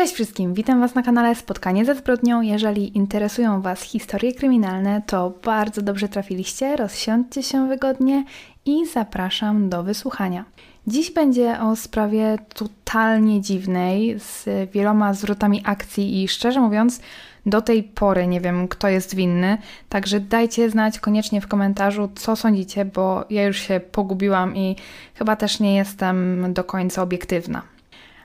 Cześć 0.00 0.14
wszystkim, 0.14 0.54
witam 0.54 0.80
Was 0.80 0.94
na 0.94 1.02
kanale 1.02 1.34
Spotkanie 1.34 1.84
ze 1.84 1.94
zbrodnią. 1.94 2.40
Jeżeli 2.40 2.96
interesują 2.96 3.60
Was 3.60 3.82
historie 3.82 4.34
kryminalne, 4.34 5.02
to 5.06 5.32
bardzo 5.44 5.82
dobrze 5.82 6.08
trafiliście. 6.08 6.76
Rozsiądźcie 6.76 7.42
się 7.42 7.68
wygodnie 7.68 8.24
i 8.64 8.86
zapraszam 8.86 9.68
do 9.68 9.82
wysłuchania. 9.82 10.44
Dziś 10.86 11.10
będzie 11.10 11.60
o 11.60 11.76
sprawie 11.76 12.38
totalnie 12.54 13.40
dziwnej, 13.40 14.18
z 14.18 14.48
wieloma 14.70 15.14
zwrotami 15.14 15.62
akcji 15.64 16.22
i 16.22 16.28
szczerze 16.28 16.60
mówiąc, 16.60 17.00
do 17.46 17.62
tej 17.62 17.82
pory 17.82 18.26
nie 18.26 18.40
wiem, 18.40 18.68
kto 18.68 18.88
jest 18.88 19.14
winny, 19.14 19.58
także 19.88 20.20
dajcie 20.20 20.70
znać 20.70 20.98
koniecznie 20.98 21.40
w 21.40 21.48
komentarzu, 21.48 22.10
co 22.14 22.36
sądzicie, 22.36 22.84
bo 22.84 23.24
ja 23.30 23.44
już 23.44 23.58
się 23.58 23.80
pogubiłam 23.80 24.56
i 24.56 24.76
chyba 25.14 25.36
też 25.36 25.60
nie 25.60 25.76
jestem 25.76 26.46
do 26.52 26.64
końca 26.64 27.02
obiektywna. 27.02 27.62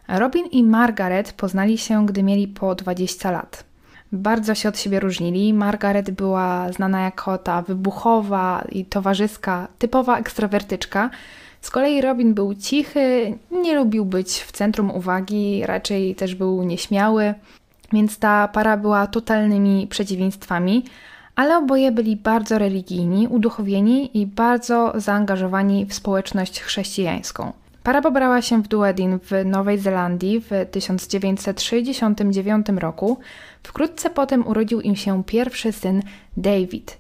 Robin 0.08 0.46
i 0.46 0.64
Margaret 0.64 1.34
poznali 1.34 1.78
się, 1.78 2.06
gdy 2.06 2.24
mieli 2.24 2.48
po 2.48 2.76
20 2.76 3.32
lat. 3.32 3.64
Bardzo 4.12 4.56
się 4.56 4.70
od 4.70 4.80
siebie 4.80 5.00
różnili. 5.00 5.54
Margaret 5.54 6.12
była 6.12 6.72
znana 6.72 7.02
jako 7.02 7.38
ta 7.38 7.62
wybuchowa 7.62 8.64
i 8.72 8.86
towarzyska, 8.86 9.68
typowa 9.80 10.18
ekstrawertyczka. 10.18 11.10
Z 11.62 11.70
kolei 11.70 12.02
Robin 12.02 12.34
był 12.34 12.56
cichy, 12.56 13.38
nie 13.52 13.76
lubił 13.76 14.06
być 14.06 14.40
w 14.40 14.52
centrum 14.52 14.92
uwagi, 14.92 15.64
raczej 15.66 16.16
też 16.16 16.36
był 16.36 16.64
nieśmiały, 16.64 17.34
więc 17.94 18.20
ta 18.20 18.48
para 18.48 18.78
była 18.78 19.08
totalnymi 19.08 19.88
przeciwieństwami, 19.88 20.86
ale 21.36 21.58
oboje 21.58 21.92
byli 21.92 22.16
bardzo 22.16 22.58
religijni, 22.58 23.28
uduchowieni 23.28 24.22
i 24.22 24.26
bardzo 24.28 24.94
zaangażowani 24.96 25.86
w 25.86 25.94
społeczność 25.94 26.62
chrześcijańską. 26.62 27.54
Para 27.86 28.02
pobrała 28.02 28.42
się 28.42 28.64
w 28.64 28.68
Duedin 28.68 29.20
w 29.20 29.32
Nowej 29.46 29.80
Zelandii 29.80 30.42
w 30.42 30.50
1969 30.72 32.68
roku. 32.80 33.20
Wkrótce 33.64 34.10
potem 34.10 34.48
urodził 34.48 34.82
im 34.82 34.96
się 34.96 35.24
pierwszy 35.24 35.72
syn 35.72 36.02
David. 36.38 36.98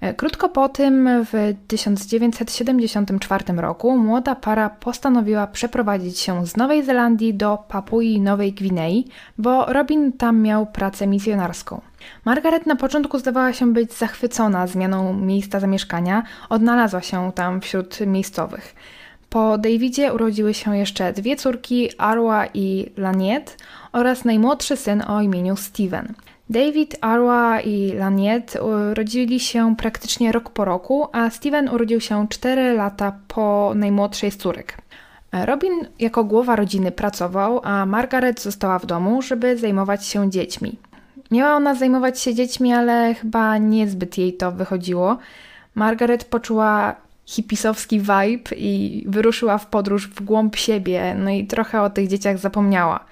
E, 0.00 0.14
krótko 0.14 0.48
po 0.48 0.68
tym, 0.68 1.08
w 1.24 1.54
1974 1.66 3.44
roku, 3.56 3.96
młoda 3.96 4.34
para 4.34 4.70
postanowiła 4.70 5.46
przeprowadzić 5.46 6.18
się 6.18 6.46
z 6.46 6.56
Nowej 6.56 6.84
Zelandii 6.84 7.34
do 7.34 7.64
Papui 7.68 8.20
Nowej 8.20 8.52
Gwinei, 8.52 9.04
bo 9.38 9.64
Robin 9.64 10.12
tam 10.12 10.42
miał 10.42 10.66
pracę 10.66 11.06
misjonarską. 11.06 11.80
Margaret 12.24 12.66
na 12.66 12.76
początku 12.76 13.18
zdawała 13.18 13.52
się 13.52 13.72
być 13.72 13.92
zachwycona 13.92 14.66
zmianą 14.66 15.12
miejsca 15.14 15.60
zamieszkania, 15.60 16.22
odnalazła 16.48 17.02
się 17.02 17.32
tam 17.34 17.60
wśród 17.60 18.00
miejscowych. 18.06 18.74
Po 19.30 19.58
Davidzie 19.58 20.12
urodziły 20.12 20.54
się 20.54 20.76
jeszcze 20.76 21.12
dwie 21.12 21.36
córki, 21.36 21.88
Arwa 21.98 22.46
i 22.54 22.90
Laniet 22.96 23.56
oraz 23.92 24.24
najmłodszy 24.24 24.76
syn 24.76 25.02
o 25.08 25.20
imieniu 25.20 25.56
Steven. 25.56 26.14
David, 26.50 26.96
Arwa 27.00 27.60
i 27.60 27.92
Laniet 27.92 28.58
urodzili 28.90 29.40
się 29.40 29.76
praktycznie 29.76 30.32
rok 30.32 30.50
po 30.50 30.64
roku, 30.64 31.08
a 31.12 31.30
Steven 31.30 31.68
urodził 31.68 32.00
się 32.00 32.28
4 32.28 32.72
lata 32.72 33.12
po 33.28 33.72
najmłodszej 33.74 34.30
z 34.30 34.36
córek. 34.36 34.78
Robin 35.32 35.72
jako 35.98 36.24
głowa 36.24 36.56
rodziny 36.56 36.90
pracował, 36.90 37.60
a 37.64 37.86
Margaret 37.86 38.40
została 38.40 38.78
w 38.78 38.86
domu, 38.86 39.22
żeby 39.22 39.56
zajmować 39.56 40.06
się 40.06 40.30
dziećmi. 40.30 40.78
Miała 41.30 41.56
ona 41.56 41.74
zajmować 41.74 42.20
się 42.20 42.34
dziećmi, 42.34 42.72
ale 42.72 43.14
chyba 43.14 43.58
niezbyt 43.58 44.18
jej 44.18 44.32
to 44.32 44.52
wychodziło. 44.52 45.18
Margaret 45.74 46.24
poczuła 46.24 46.96
hipisowski 47.28 48.00
vibe 48.00 48.56
i 48.56 49.04
wyruszyła 49.06 49.58
w 49.58 49.66
podróż 49.66 50.08
w 50.08 50.22
głąb 50.22 50.56
siebie, 50.56 51.16
no 51.18 51.30
i 51.30 51.46
trochę 51.46 51.82
o 51.82 51.90
tych 51.90 52.08
dzieciach 52.08 52.38
zapomniała. 52.38 53.04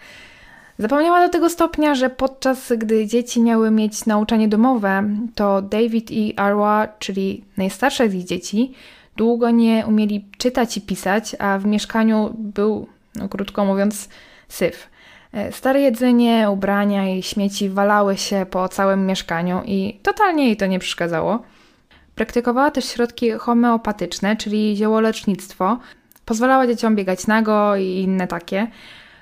Zapomniała 0.79 1.27
do 1.27 1.33
tego 1.33 1.51
stopnia, 1.51 1.95
że 1.95 2.11
podczas 2.11 2.73
gdy 2.79 3.07
dzieci 3.07 3.43
miały 3.43 3.71
mieć 3.71 4.07
nauczanie 4.07 4.49
domowe, 4.49 5.05
to 5.35 5.63
David 5.63 6.11
i 6.11 6.35
Arwa, 6.37 6.89
czyli 6.99 7.45
najstarsze 7.57 8.11
z 8.11 8.15
ich 8.15 8.25
dzieci, 8.25 8.75
długo 9.17 9.51
nie 9.51 9.85
umieli 9.87 10.25
czytać 10.39 10.77
i 10.77 10.81
pisać, 10.81 11.37
a 11.39 11.59
w 11.59 11.67
mieszkaniu 11.67 12.35
był, 12.39 12.87
no 13.15 13.29
krótko 13.29 13.65
mówiąc, 13.65 14.09
syf. 14.49 14.89
E, 15.33 15.53
stare 15.53 15.81
jedzenie, 15.81 16.51
ubrania 16.51 17.17
i 17.17 17.23
śmieci 17.23 17.69
walały 17.69 18.17
się 18.17 18.47
po 18.51 18.69
całym 18.69 19.07
mieszkaniu 19.07 19.63
i 19.65 19.99
totalnie 20.03 20.47
jej 20.47 20.57
to 20.57 20.67
nie 20.67 20.79
przeszkadzało. 20.79 21.43
Praktykowała 22.17 22.71
też 22.71 22.85
środki 22.85 23.31
homeopatyczne, 23.31 24.37
czyli 24.37 24.77
ziołolecznictwo. 24.77 25.79
Pozwalała 26.25 26.67
dzieciom 26.67 26.97
biegać 26.97 27.27
nago 27.27 27.77
i 27.77 27.85
inne 27.85 28.27
takie. 28.27 28.67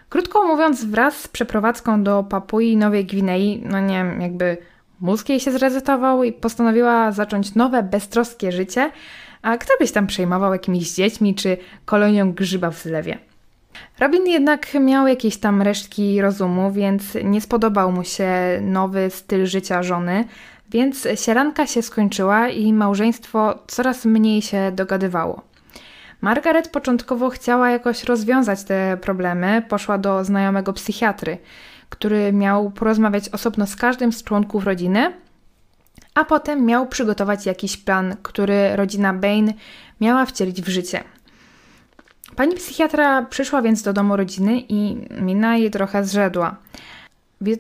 Krótko 0.09 0.47
mówiąc, 0.47 0.85
wraz 0.85 1.21
z 1.21 1.29
przeprowadzką 1.29 2.03
do 2.03 2.23
Papui 2.23 2.77
Nowej 2.77 3.05
Gwinei, 3.05 3.63
no 3.65 3.81
nie 3.81 3.95
wiem, 3.95 4.21
jakby 4.21 4.57
mózg 5.01 5.29
jej 5.29 5.41
się 5.41 5.53
zresetował 5.53 6.25
i 6.25 6.33
postanowiła 6.33 7.13
zacząć 7.13 7.55
nowe, 7.55 7.83
beztroskie 7.83 8.53
życie, 8.53 8.91
a 9.43 9.57
kto 9.59 9.73
byś 9.81 9.93
tam 9.93 10.07
przejmował 10.07 10.53
jakimiś 10.53 10.93
dziećmi 10.93 11.35
czy 11.35 11.57
kolonią 11.85 12.33
grzyba 12.33 12.71
w 12.71 12.83
zlewie. 12.83 13.19
Robin 14.01 14.27
jednak 14.27 14.75
miał 14.75 15.07
jakieś 15.07 15.37
tam 15.37 15.63
resztki 15.63 16.21
rozumu, 16.21 16.73
więc 16.73 17.03
nie 17.25 17.41
spodobał 17.41 17.93
mu 17.93 18.05
się 18.05 18.31
nowy 18.63 19.11
styl 19.11 19.47
życia 19.47 19.83
żony, 19.83 20.25
więc 20.71 21.09
sieranka 21.15 21.67
się 21.67 21.83
skończyła 21.83 22.49
i 22.49 22.73
małżeństwo 22.73 23.59
coraz 23.67 24.05
mniej 24.05 24.43
się 24.43 24.73
dogadywało. 24.73 25.43
Margaret 26.21 26.69
początkowo 26.69 27.31
chciała 27.31 27.71
jakoś 27.71 28.05
rozwiązać 28.05 28.65
te 28.65 28.97
problemy, 28.97 29.63
poszła 29.69 29.99
do 29.99 30.25
znajomego 30.25 30.73
psychiatry, 30.73 31.39
który 31.89 32.33
miał 32.33 32.71
porozmawiać 32.71 33.29
osobno 33.29 33.67
z 33.67 33.77
każdym 33.77 34.13
z 34.13 34.23
członków 34.25 34.65
rodziny, 34.65 35.13
a 36.15 36.25
potem 36.25 36.65
miał 36.65 36.87
przygotować 36.87 37.47
jakiś 37.47 37.77
plan, 37.77 38.17
który 38.23 38.77
rodzina 38.77 39.15
Bain 39.15 39.53
miała 40.01 40.27
wcielić 40.27 40.63
w 40.63 40.69
życie. 40.69 41.05
Pani 42.37 42.55
psychiatra 42.55 43.23
przyszła 43.23 43.63
więc 43.63 43.83
do 43.83 43.93
domu 43.93 44.17
rodziny 44.17 44.61
i 44.69 44.97
mina 45.21 45.57
jej 45.57 45.71
trochę 45.71 46.05
zrzedła. 46.05 46.57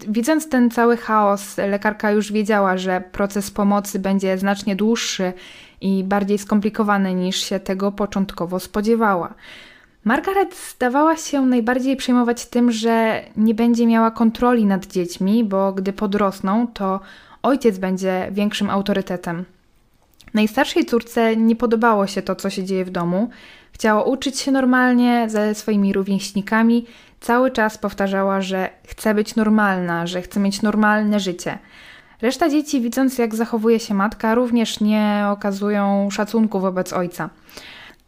Widząc 0.08 0.48
ten 0.48 0.70
cały 0.70 0.96
chaos, 0.96 1.56
lekarka 1.58 2.10
już 2.10 2.32
wiedziała, 2.32 2.76
że 2.76 3.02
proces 3.12 3.50
pomocy 3.50 3.98
będzie 3.98 4.38
znacznie 4.38 4.76
dłuższy 4.76 5.32
i 5.80 6.04
bardziej 6.04 6.38
skomplikowany 6.38 7.14
niż 7.14 7.36
się 7.36 7.60
tego 7.60 7.92
początkowo 7.92 8.60
spodziewała. 8.60 9.34
Margaret 10.04 10.56
zdawała 10.74 11.16
się 11.16 11.40
najbardziej 11.46 11.96
przejmować 11.96 12.46
tym, 12.46 12.72
że 12.72 13.22
nie 13.36 13.54
będzie 13.54 13.86
miała 13.86 14.10
kontroli 14.10 14.66
nad 14.66 14.86
dziećmi, 14.86 15.44
bo 15.44 15.72
gdy 15.72 15.92
podrosną, 15.92 16.66
to 16.66 17.00
ojciec 17.42 17.78
będzie 17.78 18.28
większym 18.32 18.70
autorytetem. 18.70 19.44
Najstarszej 20.34 20.84
córce 20.84 21.36
nie 21.36 21.56
podobało 21.56 22.06
się 22.06 22.22
to, 22.22 22.34
co 22.34 22.50
się 22.50 22.64
dzieje 22.64 22.84
w 22.84 22.90
domu. 22.90 23.28
Chciała 23.72 24.04
uczyć 24.04 24.38
się 24.38 24.52
normalnie 24.52 25.26
ze 25.28 25.54
swoimi 25.54 25.92
rówieśnikami, 25.92 26.86
cały 27.24 27.50
czas 27.50 27.78
powtarzała, 27.78 28.40
że 28.40 28.70
chce 28.86 29.14
być 29.14 29.36
normalna, 29.36 30.06
że 30.06 30.22
chce 30.22 30.40
mieć 30.40 30.62
normalne 30.62 31.20
życie. 31.20 31.58
Reszta 32.22 32.48
dzieci, 32.48 32.80
widząc 32.80 33.18
jak 33.18 33.34
zachowuje 33.34 33.80
się 33.80 33.94
matka, 33.94 34.34
również 34.34 34.80
nie 34.80 35.26
okazują 35.30 36.08
szacunku 36.10 36.60
wobec 36.60 36.92
ojca. 36.92 37.30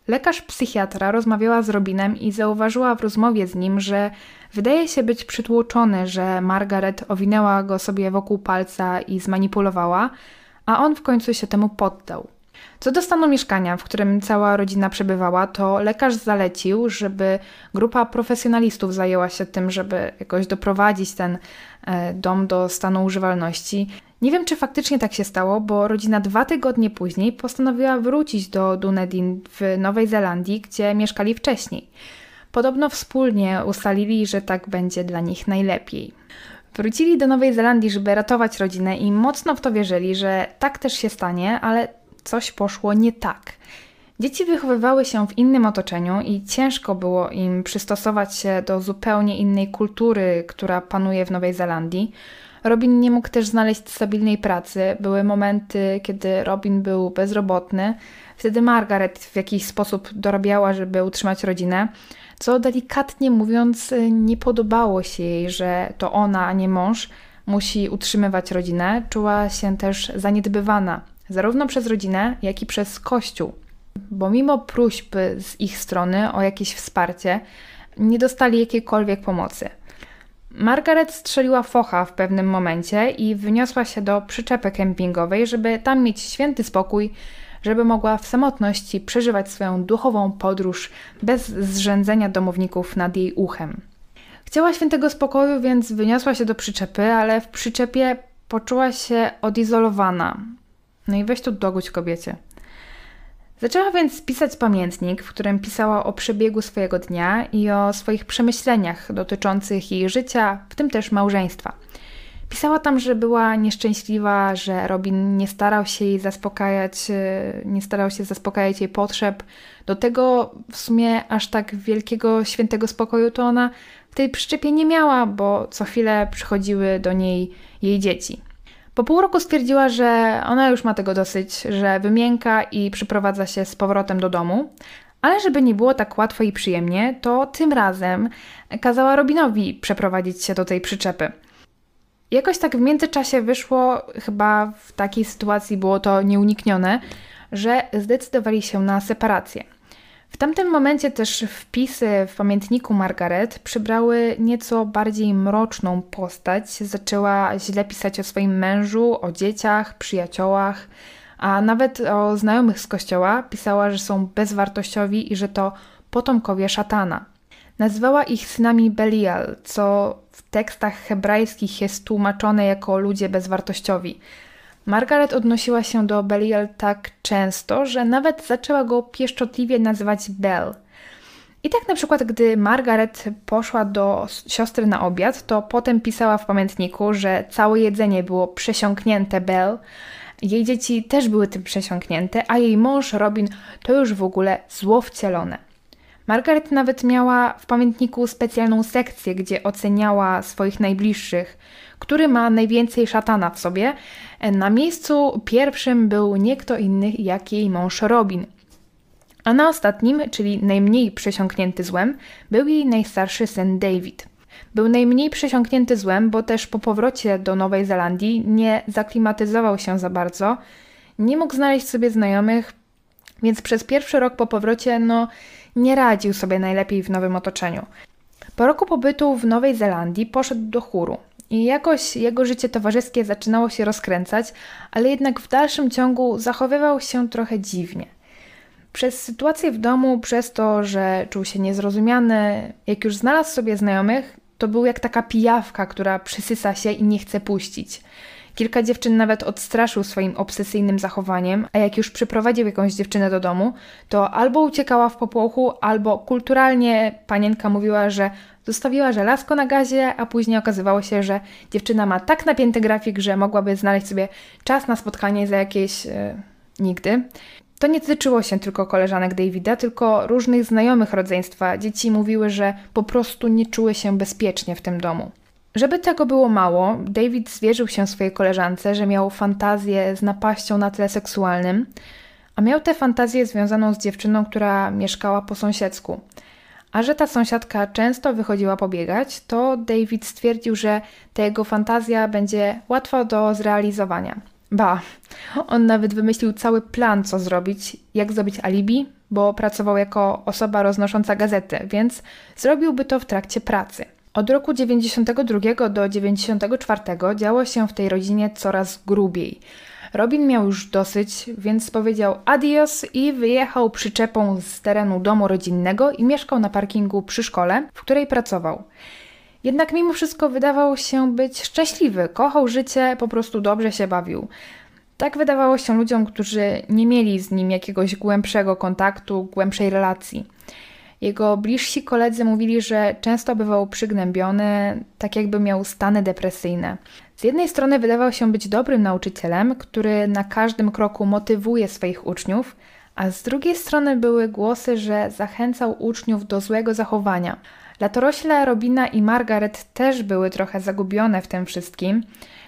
Lekarz 0.09 0.43
psychiatra 0.43 1.10
rozmawiała 1.10 1.62
z 1.62 1.69
Robinem 1.69 2.16
i 2.16 2.32
zauważyła 2.32 2.94
w 2.94 3.00
rozmowie 3.00 3.47
z 3.47 3.55
nim, 3.55 3.81
że 3.81 4.10
wydaje 4.55 4.88
się 4.88 5.03
być 5.03 5.25
przytłoczony, 5.25 6.06
że 6.06 6.41
Margaret 6.41 7.05
owinęła 7.09 7.62
go 7.62 7.78
sobie 7.78 8.10
wokół 8.10 8.38
palca 8.38 9.00
i 9.00 9.21
zmanipulowała, 9.21 10.10
a 10.66 10.84
on 10.84 10.97
w 10.97 11.03
końcu 11.03 11.34
się 11.34 11.47
temu 11.47 11.69
poddał. 11.69 12.35
Co 12.81 12.92
do 12.92 13.03
stanu 13.03 13.28
mieszkania, 13.28 13.76
w 13.76 13.84
którym 13.84 14.20
cała 14.20 14.56
rodzina 14.56 14.91
przebywała, 14.91 15.47
to 15.47 15.78
lekarz 15.78 16.14
zalecił, 16.14 16.88
żeby 16.88 17.38
grupa 17.75 18.06
profesjonalistów 18.06 18.94
zajęła 18.94 19.28
się 19.28 19.47
tym, 19.47 19.70
żeby 19.70 20.12
jakoś 20.20 20.47
doprowadzić 20.47 21.12
ten 21.12 21.38
e, 21.87 22.14
dom 22.14 22.46
do 22.46 22.69
stanu 22.69 23.05
używalności. 23.05 23.88
Nie 24.23 24.31
wiem, 24.31 24.44
czy 24.44 24.56
faktycznie 24.56 24.99
tak 24.99 25.12
się 25.12 25.25
stało, 25.25 25.61
bo 25.61 25.88
rodzina 25.88 26.20
dwa 26.20 26.44
tygodnie 26.44 26.90
później 26.90 27.32
postanowiła 27.32 27.99
wrócić 28.00 28.49
do 28.49 28.76
Dunedin 28.76 29.40
w 29.50 29.78
Nowej 29.78 30.06
Zelandii, 30.06 30.61
gdzie 30.61 30.94
mieszkali 30.94 31.34
wcześniej. 31.34 31.90
Podobno 32.52 32.88
wspólnie 32.88 33.61
ustalili, 33.67 34.26
że 34.26 34.43
tak 34.43 34.69
będzie 34.69 35.05
dla 35.05 35.20
nich 35.20 35.49
najlepiej. 35.49 36.12
Wrócili 36.75 37.19
do 37.19 37.26
Nowej 37.26 37.55
Zelandii, 37.55 37.90
żeby 37.90 38.14
ratować 38.14 38.61
rodzinę 38.61 38.96
i 38.96 39.12
mocno 39.12 39.55
w 39.56 39.61
to 39.61 39.73
wierzyli, 39.73 40.14
że 40.14 40.46
tak 40.58 40.78
też 40.78 40.93
się 40.93 41.08
stanie, 41.08 41.61
ale 41.61 41.88
coś 42.26 42.52
poszło 42.52 42.94
nie 42.94 43.12
tak. 43.12 43.52
Dzieci 44.20 44.44
wychowywały 44.44 45.05
się 45.05 45.26
w 45.26 45.38
innym 45.38 45.67
otoczeniu 45.67 46.20
i 46.20 46.44
ciężko 46.44 46.94
było 46.94 47.31
im 47.31 47.62
przystosować 47.62 48.37
się 48.37 48.62
do 48.67 48.81
zupełnie 48.81 49.38
innej 49.38 49.70
kultury, 49.70 50.44
która 50.49 50.81
panuje 50.81 51.26
w 51.26 51.31
Nowej 51.31 51.55
Zelandii. 51.55 52.12
Robin 52.64 53.00
nie 53.00 53.11
mógł 53.11 53.28
też 53.28 53.46
znaleźć 53.46 53.88
stabilnej 53.88 54.38
pracy. 54.38 54.96
Były 55.00 55.25
momenty, 55.25 56.00
kiedy 56.02 56.44
Robin 56.44 56.82
był 56.82 57.11
bezrobotny. 57.11 57.94
Wtedy 58.37 58.62
Margaret 58.62 59.19
w 59.19 59.37
jakiś 59.37 59.67
sposób 59.67 60.08
dorabiała, 60.12 60.73
żeby 60.73 61.05
utrzymać 61.05 61.44
rodzinę. 61.44 61.88
co 62.38 62.61
delikatnie 62.61 63.31
mówiąc 63.31 63.94
nie 64.11 64.37
podobało 64.37 65.02
się 65.02 65.23
jej, 65.23 65.50
że 65.50 65.93
to 65.99 66.12
ona, 66.12 66.46
a 66.46 66.52
nie 66.52 66.69
mąż, 66.69 67.08
musi 67.46 67.88
utrzymywać 67.88 68.50
rodzinę. 68.50 69.02
Czuła 69.11 69.49
się 69.49 69.76
też 69.76 70.12
zaniedbywana, 70.17 71.00
zarówno 71.28 71.67
przez 71.67 71.87
rodzinę, 71.87 72.37
jak 72.43 72.62
i 72.62 72.67
przez 72.67 73.00
Kościół. 73.00 73.52
Bo 74.11 74.31
mimo 74.31 74.58
próśb 74.58 75.14
z 75.38 75.61
ich 75.61 75.78
strony 75.78 76.32
o 76.32 76.43
jakieś 76.43 76.75
wsparcie, 76.75 77.40
nie 77.96 78.19
dostali 78.19 78.61
jakiejkolwiek 78.61 79.20
pomocy. 79.20 79.69
Margaret 80.50 81.12
strzeliła 81.12 81.62
focha 81.62 82.05
w 82.05 82.12
pewnym 82.12 82.46
momencie 82.46 83.11
i 83.11 83.34
wyniosła 83.34 83.84
się 83.84 84.02
do 84.02 84.23
przyczepy 84.26 84.70
kempingowej, 84.70 85.46
żeby 85.46 85.78
tam 85.78 86.02
mieć 86.02 86.20
święty 86.20 86.64
spokój, 86.64 87.12
żeby 87.62 87.84
mogła 87.84 88.17
w 88.17 88.26
samotności 88.26 89.00
przeżywać 89.00 89.50
swoją 89.50 89.84
duchową 89.84 90.32
podróż 90.32 90.90
bez 91.23 91.49
zrzędzenia 91.49 92.28
domowników 92.28 92.96
nad 92.96 93.17
jej 93.17 93.32
uchem. 93.32 93.81
Chciała 94.44 94.73
świętego 94.73 95.11
spokoju, 95.11 95.61
więc 95.61 95.93
wyniosła 95.93 96.34
się 96.34 96.44
do 96.44 96.55
przyczepy, 96.55 97.02
ale 97.02 97.40
w 97.40 97.49
przyczepie 97.49 98.17
poczuła 98.49 98.93
się 98.93 99.31
odizolowana. 99.43 100.37
No 101.08 101.17
i 101.17 101.25
weź 101.25 101.41
tu 101.41 101.53
dogódź 101.53 101.91
kobiecie. 101.91 102.37
Zaczęła 103.61 103.91
więc 103.91 104.23
pisać 104.23 104.56
pamiętnik, 104.56 105.23
w 105.23 105.29
którym 105.29 105.58
pisała 105.58 106.05
o 106.05 106.12
przebiegu 106.12 106.62
swojego 106.62 106.99
dnia 106.99 107.47
i 107.53 107.70
o 107.70 107.93
swoich 107.93 108.25
przemyśleniach 108.25 109.12
dotyczących 109.12 109.93
jej 109.93 110.08
życia, 110.08 110.58
w 110.69 110.75
tym 110.75 110.91
też 110.91 111.12
małżeństwa. 111.12 111.73
Pisała 112.49 112.79
tam, 112.79 113.00
że 113.00 113.14
była 113.14 113.56
nieszczęśliwa, 113.56 114.56
że 114.56 114.88
Robin 114.88 115.37
nie 115.37 115.49
starał 115.49 115.87
się 115.87 116.05
jej 116.05 116.19
zaspokajać, 116.19 117.11
e, 117.11 117.52
nie 117.64 117.82
starał 117.82 118.11
się 118.11 118.25
zaspokajać 118.25 118.81
jej 118.81 118.88
potrzeb. 118.88 119.43
Do 119.87 119.97
tego 119.97 120.55
w 120.70 120.76
sumie 120.76 121.29
aż 121.29 121.49
tak 121.49 121.76
wielkiego 121.76 122.44
świętego 122.44 122.87
spokoju 122.87 123.31
to 123.31 123.43
ona 123.43 123.70
w 124.11 124.14
tej 124.14 124.29
przyczepie 124.29 124.73
nie 124.73 124.85
miała, 124.85 125.26
bo 125.26 125.69
co 125.70 125.85
chwilę 125.85 126.29
przychodziły 126.31 127.00
do 127.00 127.12
niej 127.12 127.50
jej 127.82 127.99
dzieci. 127.99 128.41
Po 128.96 129.04
pół 129.04 129.20
roku 129.20 129.40
stwierdziła, 129.40 129.88
że 129.88 130.43
ona 130.46 130.69
już 130.69 130.84
ma 130.84 130.94
tego 130.94 131.14
dosyć, 131.14 131.60
że 131.60 132.00
wymięka 132.00 132.62
i 132.62 132.90
przyprowadza 132.90 133.46
się 133.46 133.64
z 133.64 133.76
powrotem 133.76 134.20
do 134.20 134.31
domu. 134.31 134.70
Ale 135.22 135.40
żeby 135.40 135.62
nie 135.62 135.75
było 135.75 135.94
tak 135.94 136.19
łatwo 136.19 136.44
i 136.44 136.52
przyjemnie, 136.52 137.19
to 137.20 137.46
tym 137.46 137.72
razem 137.72 138.28
kazała 138.81 139.16
Robinowi 139.16 139.75
przeprowadzić 139.75 140.44
się 140.44 140.54
do 140.54 140.64
tej 140.64 140.81
przyczepy. 140.81 141.32
Jakoś 142.31 142.58
tak 142.58 142.76
w 142.76 142.81
międzyczasie 142.81 143.43
wyszło, 143.43 144.02
chyba 144.25 144.72
w 144.78 144.93
takiej 144.93 145.25
sytuacji 145.25 145.76
było 145.76 146.00
to 146.00 146.22
nieuniknione, 146.22 147.00
że 147.52 147.82
zdecydowali 147.92 148.62
się 148.62 148.81
na 148.81 149.00
separację. 149.00 149.64
W 150.28 150.37
tamtym 150.37 150.70
momencie 150.70 151.11
też 151.11 151.44
wpisy 151.49 152.08
w 152.28 152.37
pamiętniku 152.37 152.94
Margaret 152.94 153.58
przybrały 153.58 154.37
nieco 154.38 154.84
bardziej 154.84 155.34
mroczną 155.34 156.02
postać. 156.02 156.70
Zaczęła 156.70 157.58
źle 157.58 157.84
pisać 157.84 158.20
o 158.20 158.25
swoim 158.25 158.58
mężu, 158.58 159.25
o 159.25 159.32
dzieciach, 159.32 159.99
przyjaciołach, 159.99 160.88
a 161.38 161.61
nawet 161.61 162.00
o 162.00 162.37
znajomych 162.37 162.81
z 162.81 162.87
kościoła 162.87 163.43
pisała, 163.43 163.90
że 163.90 163.99
są 163.99 164.26
bezwartościowi 164.26 165.32
i 165.32 165.37
że 165.37 165.49
to 165.49 165.73
potomkowie 166.11 166.69
szatana. 166.69 167.25
Nazywała 167.78 168.23
ich 168.25 168.46
synami 168.46 168.90
Belial, 168.90 169.56
co 169.64 170.17
w 170.32 170.43
tekstach 170.43 170.94
hebrajskich 170.94 171.81
jest 171.81 172.05
tłumaczone 172.05 172.67
jako 172.67 172.99
ludzie 172.99 173.28
bezwartościowi. 173.28 174.20
Margaret 174.87 175.33
odnosiła 175.33 175.83
się 175.83 176.06
do 176.06 176.23
Belial 176.23 176.69
tak 176.77 177.11
często, 177.23 177.87
że 177.87 178.05
nawet 178.05 178.47
zaczęła 178.47 178.85
go 178.85 179.03
pieszczotliwie 179.03 179.79
nazywać 179.79 180.31
Bell. 180.31 180.75
I 181.62 181.71
tak 181.71 181.88
na 181.88 181.94
przykład, 181.94 182.23
gdy 182.23 182.56
Margaret 182.56 183.25
poszła 183.47 183.85
do 183.85 184.27
siostry 184.47 184.87
na 184.87 185.00
obiad, 185.00 185.47
to 185.47 185.62
potem 185.62 186.00
pisała 186.00 186.38
w 186.38 186.47
pamiętniku, 186.47 187.15
że 187.15 187.44
całe 187.50 187.81
jedzenie 187.81 188.23
było 188.23 188.49
przesiąknięte 188.49 189.41
Bell. 189.41 189.79
Jej 190.43 190.65
dzieci 190.65 191.05
też 191.05 191.29
były 191.29 191.47
tym 191.47 191.62
przesiąknięte, 191.62 192.44
a 192.49 192.59
jej 192.59 192.77
mąż 192.77 193.12
Robin 193.12 193.49
to 193.83 193.93
już 193.93 194.15
w 194.15 194.23
ogóle 194.23 194.59
zło 194.69 195.00
wcielone. 195.00 195.59
Margaret 196.27 196.73
nawet 196.73 197.05
miała 197.05 197.53
w 197.53 197.67
pamiętniku 197.67 198.27
specjalną 198.27 198.83
sekcję, 198.83 199.35
gdzie 199.35 199.62
oceniała 199.62 200.43
swoich 200.43 200.81
najbliższych, 200.81 201.59
który 201.98 202.28
ma 202.28 202.50
najwięcej 202.50 203.06
szatana 203.06 203.50
w 203.50 203.58
sobie. 203.58 203.93
Na 204.52 204.70
miejscu 204.70 205.40
pierwszym 205.44 206.08
był 206.08 206.37
nie 206.37 206.56
kto 206.56 206.78
inny 206.78 207.10
jak 207.19 207.52
jej 207.52 207.70
mąż 207.70 208.02
Robin. 208.02 208.46
A 209.44 209.52
na 209.52 209.69
ostatnim, 209.69 210.22
czyli 210.31 210.62
najmniej 210.62 211.10
przesiąknięty 211.10 211.84
złem, 211.84 212.19
był 212.50 212.69
jej 212.69 212.87
najstarszy 212.87 213.46
syn 213.46 213.78
David. 213.78 214.26
Był 214.75 214.88
najmniej 214.88 215.31
przesiąknięty 215.31 215.96
złem, 215.96 216.31
bo 216.31 216.43
też 216.43 216.66
po 216.66 216.78
powrocie 216.78 217.38
do 217.38 217.56
Nowej 217.56 217.84
Zelandii 217.84 218.42
nie 218.46 218.82
zaklimatyzował 218.88 219.78
się 219.78 219.99
za 219.99 220.10
bardzo, 220.10 220.56
nie 221.19 221.37
mógł 221.37 221.54
znaleźć 221.54 221.88
sobie 221.88 222.10
znajomych, 222.10 222.72
więc 223.42 223.62
przez 223.62 223.84
pierwszy 223.84 224.20
rok 224.20 224.37
po 224.37 224.46
powrocie 224.46 224.99
no, 224.99 225.28
nie 225.76 225.94
radził 225.94 226.32
sobie 226.32 226.58
najlepiej 226.58 227.02
w 227.02 227.10
nowym 227.10 227.37
otoczeniu. 227.37 227.87
Po 228.56 228.66
roku 228.66 228.87
pobytu 228.87 229.37
w 229.37 229.44
Nowej 229.44 229.75
Zelandii 229.75 230.26
poszedł 230.26 230.70
do 230.70 230.81
chóru. 230.81 231.19
I 231.50 231.64
jakoś 231.64 232.16
jego 232.16 232.44
życie 232.44 232.69
towarzyskie 232.69 233.25
zaczynało 233.25 233.70
się 233.70 233.84
rozkręcać, 233.84 234.52
ale 234.90 235.08
jednak 235.08 235.40
w 235.40 235.48
dalszym 235.48 235.90
ciągu 235.90 236.38
zachowywał 236.38 237.00
się 237.00 237.28
trochę 237.28 237.60
dziwnie. 237.60 238.06
Przez 238.93 239.22
sytuację 239.22 239.72
w 239.72 239.78
domu, 239.78 240.19
przez 240.19 240.52
to, 240.52 240.84
że 240.84 241.26
czuł 241.31 241.44
się 241.44 241.58
niezrozumiany, 241.58 242.72
jak 242.87 243.04
już 243.04 243.16
znalazł 243.16 243.50
sobie 243.50 243.76
znajomych, 243.76 244.37
to 244.58 244.69
był 244.69 244.87
jak 244.87 245.00
taka 245.00 245.22
pijawka, 245.22 245.87
która 245.87 246.19
przysysa 246.19 246.75
się 246.75 246.93
i 246.93 247.04
nie 247.04 247.19
chce 247.19 247.40
puścić. 247.40 248.00
Kilka 248.54 248.82
dziewczyn 248.82 249.16
nawet 249.16 249.42
odstraszył 249.42 250.04
swoim 250.04 250.37
obsesyjnym 250.37 250.99
zachowaniem, 250.99 251.69
a 251.72 251.78
jak 251.78 251.96
już 251.96 252.10
przyprowadził 252.10 252.66
jakąś 252.66 252.92
dziewczynę 252.92 253.31
do 253.31 253.40
domu, 253.40 253.72
to 254.08 254.31
albo 254.31 254.60
uciekała 254.60 255.08
w 255.08 255.16
popłochu, 255.16 255.72
albo 255.81 256.19
kulturalnie 256.19 257.19
panienka 257.26 257.69
mówiła, 257.69 258.10
że 258.10 258.31
zostawiła 258.66 259.12
żelazko 259.12 259.54
na 259.54 259.66
gazie, 259.66 260.14
a 260.16 260.26
później 260.26 260.58
okazywało 260.58 261.02
się, 261.02 261.22
że 261.22 261.40
dziewczyna 261.70 262.06
ma 262.06 262.20
tak 262.20 262.46
napięty 262.46 262.80
grafik, 262.80 263.18
że 263.18 263.36
mogłaby 263.36 263.76
znaleźć 263.76 264.08
sobie 264.08 264.28
czas 264.64 264.88
na 264.88 264.96
spotkanie 264.96 265.46
za 265.46 265.56
jakieś 265.56 266.06
e, 266.06 266.42
nigdy. 266.78 267.22
To 267.78 267.86
nie 267.86 268.00
tyczyło 268.00 268.42
się 268.42 268.58
tylko 268.58 268.86
koleżanek 268.86 269.34
Davida, 269.34 269.76
tylko 269.76 270.26
różnych 270.26 270.64
znajomych 270.64 271.12
rodzeństwa. 271.12 271.78
Dzieci 271.78 272.10
mówiły, 272.10 272.50
że 272.50 272.74
po 272.92 273.02
prostu 273.02 273.48
nie 273.48 273.66
czuły 273.66 273.94
się 273.94 274.18
bezpiecznie 274.18 274.76
w 274.76 274.80
tym 274.80 275.00
domu. 275.00 275.30
Żeby 275.74 275.98
tego 275.98 276.26
było 276.26 276.48
mało, 276.48 276.96
David 277.04 277.50
zwierzył 277.50 277.88
się 277.88 278.06
swojej 278.06 278.32
koleżance, 278.32 278.94
że 278.94 279.06
miał 279.06 279.30
fantazję 279.30 280.16
z 280.16 280.23
napaścią 280.23 280.78
na 280.78 280.90
tle 280.90 281.08
seksualnym, 281.08 281.87
a 282.56 282.61
miał 282.61 282.80
tę 282.80 282.94
fantazję 282.94 283.46
związaną 283.46 283.94
z 283.94 283.99
dziewczyną, 283.99 284.44
która 284.44 284.90
mieszkała 284.90 285.42
po 285.42 285.54
sąsiedzku. 285.54 286.20
A 286.97 287.03
że 287.03 287.15
ta 287.15 287.26
sąsiadka 287.26 287.87
często 287.87 288.35
wychodziła 288.35 288.76
pobiegać, 288.76 289.41
to 289.47 289.76
David 289.76 290.25
stwierdził, 290.25 290.76
że 290.76 291.00
ta 291.35 291.43
jego 291.43 291.65
fantazja 291.65 292.29
będzie 292.29 292.81
łatwa 292.88 293.25
do 293.25 293.55
zrealizowania. 293.55 294.41
Ba, 294.73 295.00
on 295.67 295.87
nawet 295.87 296.15
wymyślił 296.15 296.53
cały 296.53 296.83
plan, 296.83 297.25
co 297.25 297.38
zrobić, 297.38 297.97
jak 298.15 298.33
zrobić 298.33 298.61
alibi, 298.62 299.07
bo 299.31 299.55
pracował 299.55 299.97
jako 299.97 300.43
osoba 300.45 300.83
roznosząca 300.83 301.37
gazety, 301.37 301.79
więc 301.91 302.23
zrobiłby 302.57 303.05
to 303.05 303.21
w 303.21 303.26
trakcie 303.26 303.61
pracy. 303.61 304.05
Od 304.35 304.50
roku 304.50 304.75
92 304.75 305.88
do 305.88 306.09
94 306.09 307.00
działo 307.35 307.65
się 307.65 307.88
w 307.88 307.93
tej 307.93 308.09
rodzinie 308.09 308.50
coraz 308.55 309.03
grubiej. 309.07 309.61
Robin 310.16 310.46
miał 310.46 310.64
już 310.64 310.87
dosyć, 310.87 311.50
więc 311.58 311.90
powiedział 311.90 312.38
adios 312.44 313.06
i 313.14 313.32
wyjechał 313.32 313.90
przyczepą 313.90 314.61
z 314.61 314.80
terenu 314.80 315.20
domu 315.20 315.49
rodzinnego 315.49 316.11
i 316.11 316.25
mieszkał 316.25 316.58
na 316.58 316.70
parkingu 316.70 317.23
przy 317.23 317.42
szkole, 317.42 317.88
w 317.94 318.00
której 318.00 318.26
pracował. 318.26 318.82
Jednak 319.64 319.92
mimo 319.92 320.12
wszystko 320.12 320.49
wydawał 320.49 320.96
się 320.96 321.32
być 321.35 321.62
szczęśliwy, 321.62 322.28
kochał 322.32 322.68
życie, 322.68 323.16
po 323.18 323.28
prostu 323.28 323.61
dobrze 323.61 323.92
się 323.92 324.08
bawił. 324.08 324.49
Tak 325.16 325.38
wydawało 325.38 325.78
się 325.78 325.96
ludziom, 325.96 326.26
którzy 326.26 326.82
nie 326.88 327.06
mieli 327.06 327.40
z 327.40 327.50
nim 327.50 327.70
jakiegoś 327.70 328.16
głębszego 328.16 328.76
kontaktu, 328.76 329.49
głębszej 329.52 329.90
relacji. 329.90 330.46
Jego 331.20 331.56
bliżsi 331.56 332.04
koledzy 332.04 332.44
mówili, 332.44 332.80
że 332.80 333.16
często 333.20 333.56
bywał 333.56 333.87
przygnębiony, 333.87 335.04
tak 335.18 335.37
jakby 335.37 335.61
miał 335.61 335.85
stany 335.85 336.23
depresyjne. 336.23 336.96
Z 337.37 337.45
jednej 337.45 337.69
strony 337.69 337.99
wydawał 337.99 338.33
się 338.33 338.52
być 338.52 338.69
dobrym 338.69 339.02
nauczycielem, 339.02 339.75
który 339.75 340.28
na 340.28 340.45
każdym 340.45 340.93
kroku 340.93 341.26
motywuje 341.26 341.88
swoich 341.88 342.26
uczniów, 342.26 342.76
a 343.14 343.31
z 343.31 343.43
drugiej 343.43 343.76
strony 343.76 344.16
były 344.16 344.49
głosy, 344.49 344.97
że 344.97 345.31
zachęcał 345.31 345.97
uczniów 345.99 346.47
do 346.47 346.61
złego 346.61 346.95
zachowania, 346.95 347.57
Latorośle 348.00 348.64
Robina 348.64 349.07
i 349.07 349.23
Margaret 349.23 349.93
też 349.95 350.23
były 350.23 350.50
trochę 350.50 350.81
zagubione 350.81 351.43
w 351.43 351.47
tym 351.47 351.66
wszystkim. 351.66 352.23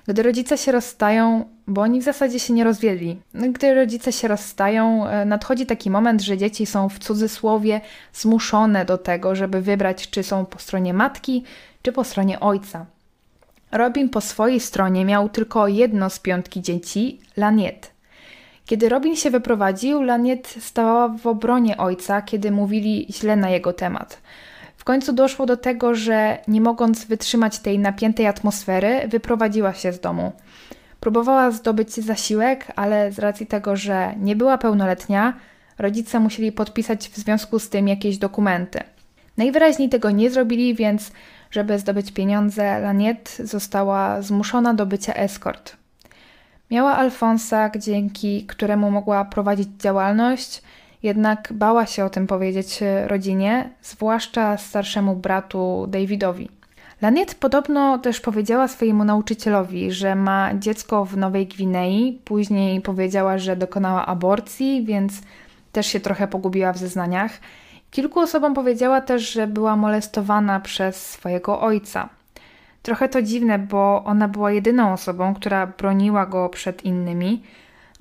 Gdy 0.07 0.23
rodzice 0.23 0.59
się 0.59 0.73
rozstają, 0.73 1.45
bo 1.67 1.83
oni 1.83 2.01
w 2.01 2.05
zasadzie 2.05 2.41
się 2.41 2.53
nie 2.53 2.65
rozwiedli, 2.65 3.21
gdy 3.35 3.75
rodzice 3.75 4.13
się 4.13 4.29
rozstają, 4.29 5.07
e, 5.07 5.25
nadchodzi 5.25 5.67
taki 5.67 5.91
moment, 5.91 6.23
że 6.23 6.39
dzieci 6.39 6.67
są 6.67 6.89
w 6.89 6.99
cudzysłowie 6.99 7.81
zmuszone 8.13 8.85
do 8.85 8.99
tego, 8.99 9.35
żeby 9.35 9.61
wybrać, 9.61 10.11
czy 10.11 10.23
są 10.23 10.47
po 10.47 10.59
stronie 10.59 10.95
matki, 10.95 11.45
czy 11.83 11.93
po 11.93 12.05
stronie 12.05 12.41
ojca. 12.41 12.87
Robin 13.73 14.09
po 14.09 14.21
swojej 14.21 14.61
stronie 14.61 15.05
miał 15.05 15.29
tylko 15.29 15.69
jedno 15.69 16.11
z 16.11 16.19
piątki 16.19 16.63
dzieci, 16.63 17.21
Laniet. 17.37 17.91
Kiedy 18.65 18.89
Robin 18.89 19.17
się 19.17 19.31
wyprowadził, 19.31 20.03
Laniet 20.03 20.55
stała 20.61 21.09
w 21.09 21.27
obronie 21.27 21.77
ojca, 21.77 22.23
kiedy 22.23 22.51
mówili 22.51 23.07
źle 23.11 23.37
na 23.37 23.51
jego 23.51 23.73
temat. 23.73 24.23
W 24.77 24.85
końcu 24.85 25.13
doszło 25.13 25.47
do 25.47 25.57
tego, 25.57 25.95
że 25.95 26.39
nie 26.49 26.61
mogąc 26.61 27.05
wytrzymać 27.05 27.59
tej 27.59 27.79
napiętej 27.79 28.27
atmosfery, 28.27 29.09
wyprowadziła 29.09 29.75
się 29.75 29.93
z 29.93 30.01
domu. 30.01 30.33
Próbowała 31.01 31.51
zdobyć 31.51 31.93
zasiłek, 31.93 32.73
ale 32.77 33.13
z 33.13 33.19
racji 33.19 33.47
tego, 33.47 33.77
że 33.77 34.15
nie 34.21 34.37
była 34.37 34.59
pełnoletnia, 34.59 35.35
rodzice 35.79 36.21
musieli 36.21 36.53
podpisać 36.53 37.09
w 37.09 37.17
związku 37.17 37.59
z 37.59 37.69
tym 37.69 37.89
jakieś 37.89 38.19
dokumenty. 38.19 38.81
Najwyraźniej 39.37 39.89
tego 39.89 40.11
nie 40.11 40.31
zrobili, 40.31 40.75
więc 40.75 41.11
żeby 41.50 41.78
zdobyć 41.78 42.12
pieniądze, 42.12 42.81
Laniet 42.81 43.37
została 43.45 44.23
zmuszona 44.23 44.75
do 44.75 44.87
bycia 44.87 45.14
eskort. 45.14 45.76
Miała 46.71 46.97
Alfonsa, 46.97 47.71
dzięki 47.78 48.47
któremu 48.47 48.90
mogła 48.90 49.25
prowadzić 49.25 49.69
działalność, 49.78 50.62
jednak 51.02 51.49
bała 51.52 51.87
się 51.87 52.05
o 52.05 52.11
tym 52.11 52.26
powiedzieć 52.26 52.81
rodzinie, 53.07 53.71
zwłaszcza 53.83 54.57
starszemu 54.57 55.17
bratu 55.17 55.87
Davidowi. 55.88 56.49
Laniet 57.02 57.35
podobno 57.35 57.99
też 57.99 58.21
powiedziała 58.21 58.69
swojemu 58.69 59.05
nauczycielowi, 59.05 59.93
że 59.93 60.14
ma 60.14 60.50
dziecko 60.55 61.05
w 61.05 61.17
Nowej 61.17 61.47
Gwinei, 61.47 62.21
później 62.25 62.81
powiedziała, 62.81 63.38
że 63.38 63.57
dokonała 63.57 64.07
aborcji, 64.07 64.85
więc 64.85 65.12
też 65.73 65.87
się 65.87 66.00
trochę 66.00 66.28
pogubiła 66.28 66.73
w 66.73 66.78
zeznaniach. 66.78 67.33
Kilku 67.90 68.21
osobom 68.21 68.54
powiedziała 68.54 69.00
też, 69.00 69.33
że 69.33 69.47
była 69.47 69.76
molestowana 69.76 70.61
przez 70.61 71.11
swojego 71.11 71.61
ojca. 71.61 72.09
Trochę 72.83 73.09
to 73.09 73.23
dziwne, 73.23 73.59
bo 73.59 74.04
ona 74.04 74.28
była 74.28 74.52
jedyną 74.52 74.92
osobą, 74.92 75.35
która 75.35 75.66
broniła 75.66 76.26
go 76.26 76.49
przed 76.49 76.85
innymi. 76.85 77.42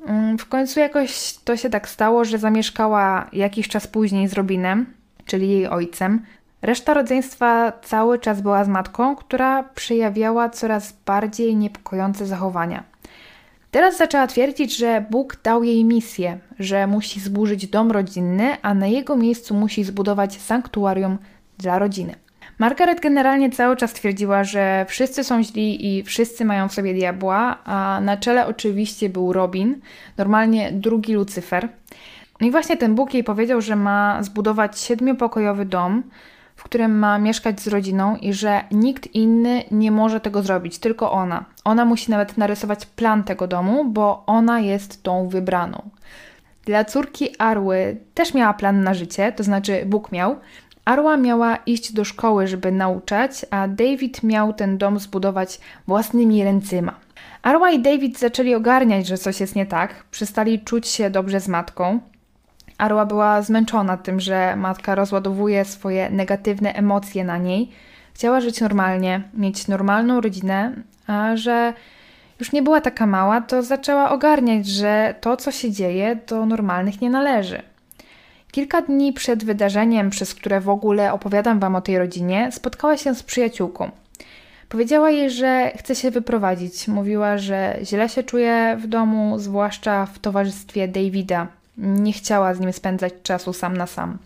Mm, 0.06 0.38
w 0.38 0.46
końcu 0.46 0.79
jakoś 0.79 1.34
to 1.34 1.58
się 1.58 1.70
tak 1.70 1.89
stało, 1.89 2.25
że 2.25 2.38
zamieszkała 2.38 3.27
jakiś 3.34 3.67
czas 3.67 3.88
później 3.88 4.27
z 4.27 4.34
Robinem, 4.34 4.86
czyli 5.25 5.50
jej 5.50 5.67
ojcem. 5.67 6.25
Reszta 6.62 6.94
rodzeństwa 6.94 7.72
cały 7.82 8.20
czas 8.20 8.41
była 8.41 8.63
z 8.63 8.67
matką, 8.67 9.15
która 9.15 9.63
przejawiała 9.63 10.50
coraz 10.50 10.94
bardziej 11.06 11.56
niepokojące 11.56 12.25
zachowania. 12.25 12.84
Teraz 13.78 13.98
zaczęła 13.98 14.28
twierdzić, 14.28 14.78
że 14.78 15.06
Bóg 15.10 15.38
dał 15.44 15.64
jej 15.64 15.86
misję, 15.86 16.38
że 16.60 16.88
musi 16.88 17.20
zburzyć 17.20 17.68
dom 17.68 17.92
rodzinny, 17.92 18.58
a 18.62 18.74
na 18.74 18.88
jego 18.88 19.16
miejscu 19.16 19.54
musi 19.54 19.84
zbudować 19.84 20.42
sanktuarium 20.42 21.18
dla 21.58 21.80
rodziny. 21.80 22.16
Margaret 22.60 23.00
generalnie 23.00 23.50
cały 23.50 23.78
czas 23.78 23.94
twierdziła, 23.94 24.44
że 24.44 24.86
wszyscy 24.90 25.24
są 25.24 25.44
źli 25.44 25.98
i 25.98 26.04
wszyscy 26.04 26.46
mają 26.46 26.70
w 26.70 26.74
sobie 26.74 26.94
diabła, 26.94 27.58
a 27.66 28.00
na 28.02 28.18
czele 28.18 28.48
oczywiście 28.48 29.10
był 29.10 29.34
Robin, 29.34 29.82
normalnie 30.18 30.72
drugi 30.72 31.14
Lucyfer. 31.14 31.70
No 32.42 32.48
i 32.48 32.52
właśnie 32.52 32.78
ten 32.78 32.96
Bóg 32.96 33.14
jej 33.14 33.24
powiedział, 33.24 33.62
że 33.62 33.76
ma 33.76 34.24
zbudować 34.24 34.80
siedmiopokojowy 34.80 35.66
dom, 35.66 36.04
w 36.58 36.64
którym 36.64 37.00
ma 37.00 37.20
mieszkać 37.20 37.62
z 37.62 37.68
rodziną 37.68 38.16
i 38.16 38.34
że 38.34 38.64
nikt 38.72 39.16
inny 39.16 39.64
nie 39.72 39.92
może 39.92 40.20
tego 40.20 40.42
zrobić, 40.44 40.80
tylko 40.80 41.12
ona. 41.12 41.46
Ona 41.64 41.86
musi 41.86 42.12
nawet 42.12 42.38
narysować 42.38 42.86
plan 42.86 43.24
tego 43.24 43.48
domu, 43.48 43.86
bo 43.86 44.24
ona 44.26 44.60
jest 44.60 45.04
tą 45.04 45.28
wybraną. 45.28 45.90
Dla 46.66 46.86
córki 46.86 47.30
Arły 47.40 47.98
też 48.14 48.34
miała 48.34 48.54
plan 48.54 48.84
na 48.84 48.94
życie, 48.94 49.32
to 49.32 49.44
znaczy 49.44 49.84
Bóg 49.86 50.12
miał. 50.12 50.36
Arła 50.86 51.18
miała 51.18 51.56
iść 51.56 51.94
do 51.94 52.04
szkoły, 52.04 52.48
żeby 52.48 52.72
nauczać, 52.72 53.46
a 53.52 53.68
David 53.68 54.24
miał 54.24 54.54
ten 54.54 54.78
dom 54.78 55.00
zbudować 55.00 55.60
własnymi 55.88 56.44
ręcyma. 56.44 56.94
Arła 57.42 57.72
i 57.72 57.80
David 57.80 58.20
zaczęli 58.20 58.56
ogarniać, 58.56 59.08
że 59.08 59.18
coś 59.18 59.40
jest 59.40 59.56
nie 59.56 59.66
tak, 59.66 60.04
przestali 60.12 60.60
czuć 60.60 60.88
się 60.88 61.10
dobrze 61.10 61.40
z 61.40 61.48
matką. 61.48 62.00
Arła 62.78 63.06
była 63.06 63.42
zmęczona 63.42 63.98
tym, 63.98 64.20
że 64.20 64.56
matka 64.56 64.96
rozładowuje 64.96 65.66
swoje 65.66 66.10
negatywne 66.10 66.74
emocje 66.74 67.24
na 67.24 67.38
niej. 67.38 67.72
Chciała 68.14 68.42
żyć 68.42 68.62
normalnie, 68.62 69.22
mieć 69.34 69.68
normalną 69.68 70.22
rodzinę, 70.22 70.72
a 71.08 71.36
że 71.36 71.74
już 72.40 72.52
nie 72.52 72.62
była 72.62 72.82
taka 72.82 73.08
mała, 73.08 73.42
to 73.42 73.64
zaczęła 73.64 74.10
ogarniać, 74.10 74.68
że 74.68 75.16
to, 75.22 75.38
co 75.38 75.52
się 75.52 75.72
dzieje, 75.72 76.18
do 76.28 76.46
normalnych 76.46 77.02
nie 77.02 77.10
należy. 77.10 77.62
Kilka 78.52 78.82
dni 78.82 79.14
przed 79.14 79.44
wydarzeniem, 79.44 80.10
przez 80.10 80.36
które 80.36 80.62
w 80.62 80.70
ogóle 80.70 81.14
opowiadam 81.14 81.60
Wam 81.60 81.76
o 81.76 81.82
tej 81.82 81.98
rodzinie, 81.98 82.50
spotkała 82.52 82.98
się 82.98 83.16
z 83.16 83.24
przyjaciółką. 83.24 83.92
Powiedziała 84.70 85.10
jej, 85.10 85.30
że 85.30 85.72
chce 85.78 85.96
się 85.96 86.12
wyprowadzić. 86.12 86.88
Mówiła, 86.88 87.38
że 87.38 87.78
źle 87.84 88.10
się 88.10 88.24
czuje 88.24 88.78
w 88.80 88.88
domu, 88.88 89.40
zwłaszcza 89.40 90.06
w 90.06 90.20
towarzystwie 90.20 90.88
Davida, 90.88 91.48
nie 91.78 92.14
chciała 92.14 92.54
z 92.54 92.60
nim 92.60 92.74
spędzać 92.74 93.14
czasu 93.24 93.54
sam 93.54 93.78
na 93.78 93.88
sam. 93.88 94.18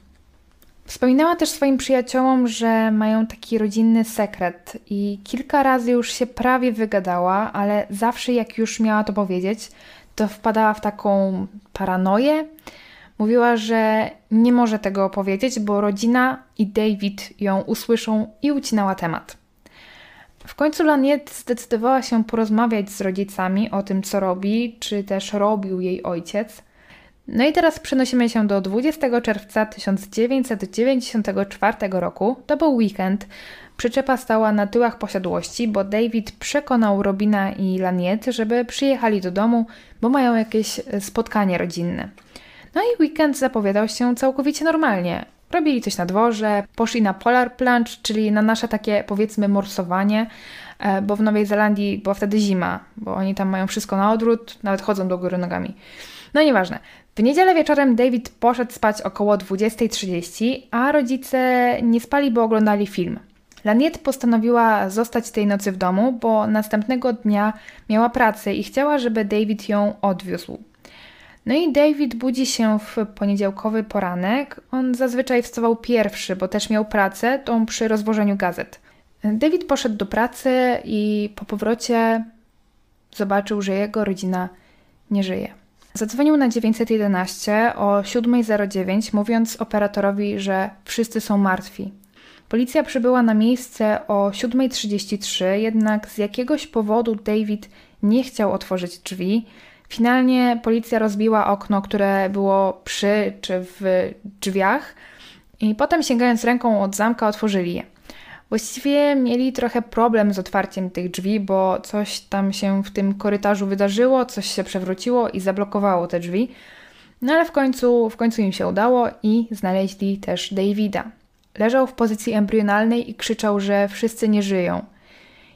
Wspominała 0.85 1.35
też 1.35 1.49
swoim 1.49 1.77
przyjaciołom, 1.77 2.47
że 2.47 2.91
mają 2.91 3.27
taki 3.27 3.57
rodzinny 3.57 4.03
sekret 4.03 4.77
i 4.89 5.19
kilka 5.23 5.63
razy 5.63 5.91
już 5.91 6.11
się 6.11 6.25
prawie 6.25 6.71
wygadała, 6.71 7.53
ale 7.53 7.87
zawsze 7.89 8.33
jak 8.33 8.57
już 8.57 8.79
miała 8.79 9.03
to 9.03 9.13
powiedzieć, 9.13 9.71
to 10.15 10.27
wpadała 10.27 10.73
w 10.73 10.81
taką 10.81 11.47
paranoję. 11.73 12.47
Mówiła, 13.17 13.57
że 13.57 14.09
nie 14.31 14.53
może 14.53 14.79
tego 14.79 15.05
opowiedzieć, 15.05 15.59
bo 15.59 15.81
rodzina 15.81 16.43
i 16.57 16.67
David 16.67 17.41
ją 17.41 17.61
usłyszą 17.61 18.27
i 18.41 18.51
ucinała 18.51 18.95
temat. 18.95 19.37
W 20.47 20.55
końcu 20.55 20.83
Laniet 20.83 21.31
zdecydowała 21.31 22.01
się 22.01 22.23
porozmawiać 22.23 22.89
z 22.89 23.01
rodzicami 23.01 23.71
o 23.71 23.83
tym, 23.83 24.03
co 24.03 24.19
robi, 24.19 24.77
czy 24.79 25.03
też 25.03 25.33
robił 25.33 25.81
jej 25.81 26.03
ojciec– 26.03 26.61
no 27.27 27.45
i 27.45 27.53
teraz 27.53 27.79
przenosimy 27.79 28.29
się 28.29 28.47
do 28.47 28.61
20 28.61 29.21
czerwca 29.21 29.65
1994 29.65 31.77
roku. 31.91 32.35
To 32.47 32.57
był 32.57 32.75
weekend. 32.75 33.27
Przyczepa 33.77 34.17
stała 34.17 34.51
na 34.51 34.67
tyłach 34.67 34.97
posiadłości, 34.97 35.67
bo 35.67 35.83
David 35.83 36.31
przekonał 36.31 37.03
Robina 37.03 37.51
i 37.51 37.77
Laniet, 37.77 38.25
żeby 38.25 38.65
przyjechali 38.65 39.21
do 39.21 39.31
domu, 39.31 39.65
bo 40.01 40.09
mają 40.09 40.35
jakieś 40.35 40.81
spotkanie 40.99 41.57
rodzinne. 41.57 42.09
No 42.75 42.81
i 42.81 43.01
weekend 43.01 43.37
zapowiadał 43.37 43.87
się 43.87 44.15
całkowicie 44.15 44.65
normalnie. 44.65 45.25
Robili 45.51 45.81
coś 45.81 45.97
na 45.97 46.05
dworze, 46.05 46.63
poszli 46.75 47.01
na 47.01 47.13
polar 47.13 47.55
plunge, 47.55 47.91
czyli 48.01 48.31
na 48.31 48.41
nasze 48.41 48.67
takie 48.67 49.03
powiedzmy 49.07 49.47
morsowanie, 49.47 50.27
e, 50.79 51.01
bo 51.01 51.15
w 51.15 51.21
Nowej 51.21 51.45
Zelandii 51.45 51.97
była 51.97 52.13
wtedy 52.13 52.39
zima, 52.39 52.79
bo 52.97 53.15
oni 53.15 53.35
tam 53.35 53.49
mają 53.49 53.67
wszystko 53.67 53.97
na 53.97 54.11
odwrót, 54.11 54.57
nawet 54.63 54.81
chodzą 54.81 55.07
do 55.07 55.17
góry 55.17 55.37
nogami. 55.37 55.75
No 56.33 56.41
nieważne. 56.41 56.79
W 57.21 57.23
niedzielę 57.23 57.55
wieczorem 57.55 57.95
David 57.95 58.29
poszedł 58.29 58.71
spać 58.71 59.01
około 59.01 59.37
20.30, 59.37 60.61
a 60.71 60.91
rodzice 60.91 61.77
nie 61.83 62.01
spali, 62.01 62.31
bo 62.31 62.43
oglądali 62.43 62.87
film. 62.87 63.19
Laniet 63.63 63.97
postanowiła 63.97 64.89
zostać 64.89 65.31
tej 65.31 65.47
nocy 65.47 65.71
w 65.71 65.77
domu, 65.77 66.11
bo 66.11 66.47
następnego 66.47 67.13
dnia 67.13 67.53
miała 67.89 68.09
pracę 68.09 68.53
i 68.53 68.63
chciała, 68.63 68.97
żeby 68.97 69.25
David 69.25 69.69
ją 69.69 69.93
odwiózł. 70.01 70.57
No 71.45 71.55
i 71.55 71.71
David 71.71 72.15
budzi 72.15 72.45
się 72.45 72.79
w 72.79 72.97
poniedziałkowy 73.15 73.83
poranek. 73.83 74.61
On 74.71 74.95
zazwyczaj 74.95 75.43
wstawał 75.43 75.75
pierwszy, 75.75 76.35
bo 76.35 76.47
też 76.47 76.69
miał 76.69 76.85
pracę, 76.85 77.39
tą 77.39 77.65
przy 77.65 77.87
rozwożeniu 77.87 78.37
gazet. 78.37 78.79
David 79.23 79.67
poszedł 79.67 79.95
do 79.95 80.05
pracy 80.05 80.77
i 80.83 81.29
po 81.35 81.45
powrocie 81.45 82.25
zobaczył, 83.15 83.61
że 83.61 83.73
jego 83.73 84.05
rodzina 84.05 84.49
nie 85.11 85.23
żyje. 85.23 85.60
Zadzwonił 85.93 86.37
na 86.37 86.49
911 86.49 87.73
o 87.75 88.01
7.09, 88.01 89.13
mówiąc 89.13 89.55
operatorowi, 89.55 90.39
że 90.39 90.69
wszyscy 90.85 91.21
są 91.21 91.37
martwi. 91.37 91.91
Policja 92.49 92.83
przybyła 92.83 93.23
na 93.23 93.33
miejsce 93.33 94.07
o 94.07 94.29
7.33, 94.29 95.45
jednak 95.45 96.09
z 96.09 96.17
jakiegoś 96.17 96.67
powodu 96.67 97.15
David 97.15 97.69
nie 98.03 98.23
chciał 98.23 98.51
otworzyć 98.51 98.97
drzwi. 98.97 99.45
Finalnie 99.89 100.59
policja 100.63 100.99
rozbiła 100.99 101.47
okno, 101.47 101.81
które 101.81 102.29
było 102.29 102.81
przy 102.83 103.33
czy 103.41 103.53
w 103.79 104.11
drzwiach, 104.41 104.95
i 105.61 105.75
potem 105.75 106.03
sięgając 106.03 106.43
ręką 106.43 106.83
od 106.83 106.95
zamka 106.95 107.27
otworzyli 107.27 107.73
je. 107.73 107.83
Właściwie 108.51 109.15
mieli 109.15 109.53
trochę 109.53 109.81
problem 109.81 110.33
z 110.33 110.39
otwarciem 110.39 110.89
tych 110.89 111.11
drzwi, 111.11 111.39
bo 111.39 111.79
coś 111.83 112.19
tam 112.19 112.53
się 112.53 112.83
w 112.83 112.91
tym 112.91 113.13
korytarzu 113.13 113.67
wydarzyło, 113.67 114.25
coś 114.25 114.45
się 114.45 114.63
przewróciło 114.63 115.29
i 115.29 115.39
zablokowało 115.39 116.07
te 116.07 116.19
drzwi. 116.19 116.51
No 117.21 117.33
ale 117.33 117.45
w 117.45 117.51
końcu, 117.51 118.09
w 118.09 118.17
końcu 118.17 118.41
im 118.41 118.51
się 118.51 118.67
udało 118.67 119.07
i 119.23 119.47
znaleźli 119.51 120.17
też 120.17 120.53
Davida. 120.53 121.03
Leżał 121.57 121.87
w 121.87 121.93
pozycji 121.93 122.33
embrionalnej 122.33 123.09
i 123.09 123.15
krzyczał, 123.15 123.59
że 123.59 123.87
wszyscy 123.87 124.29
nie 124.29 124.43
żyją. 124.43 124.85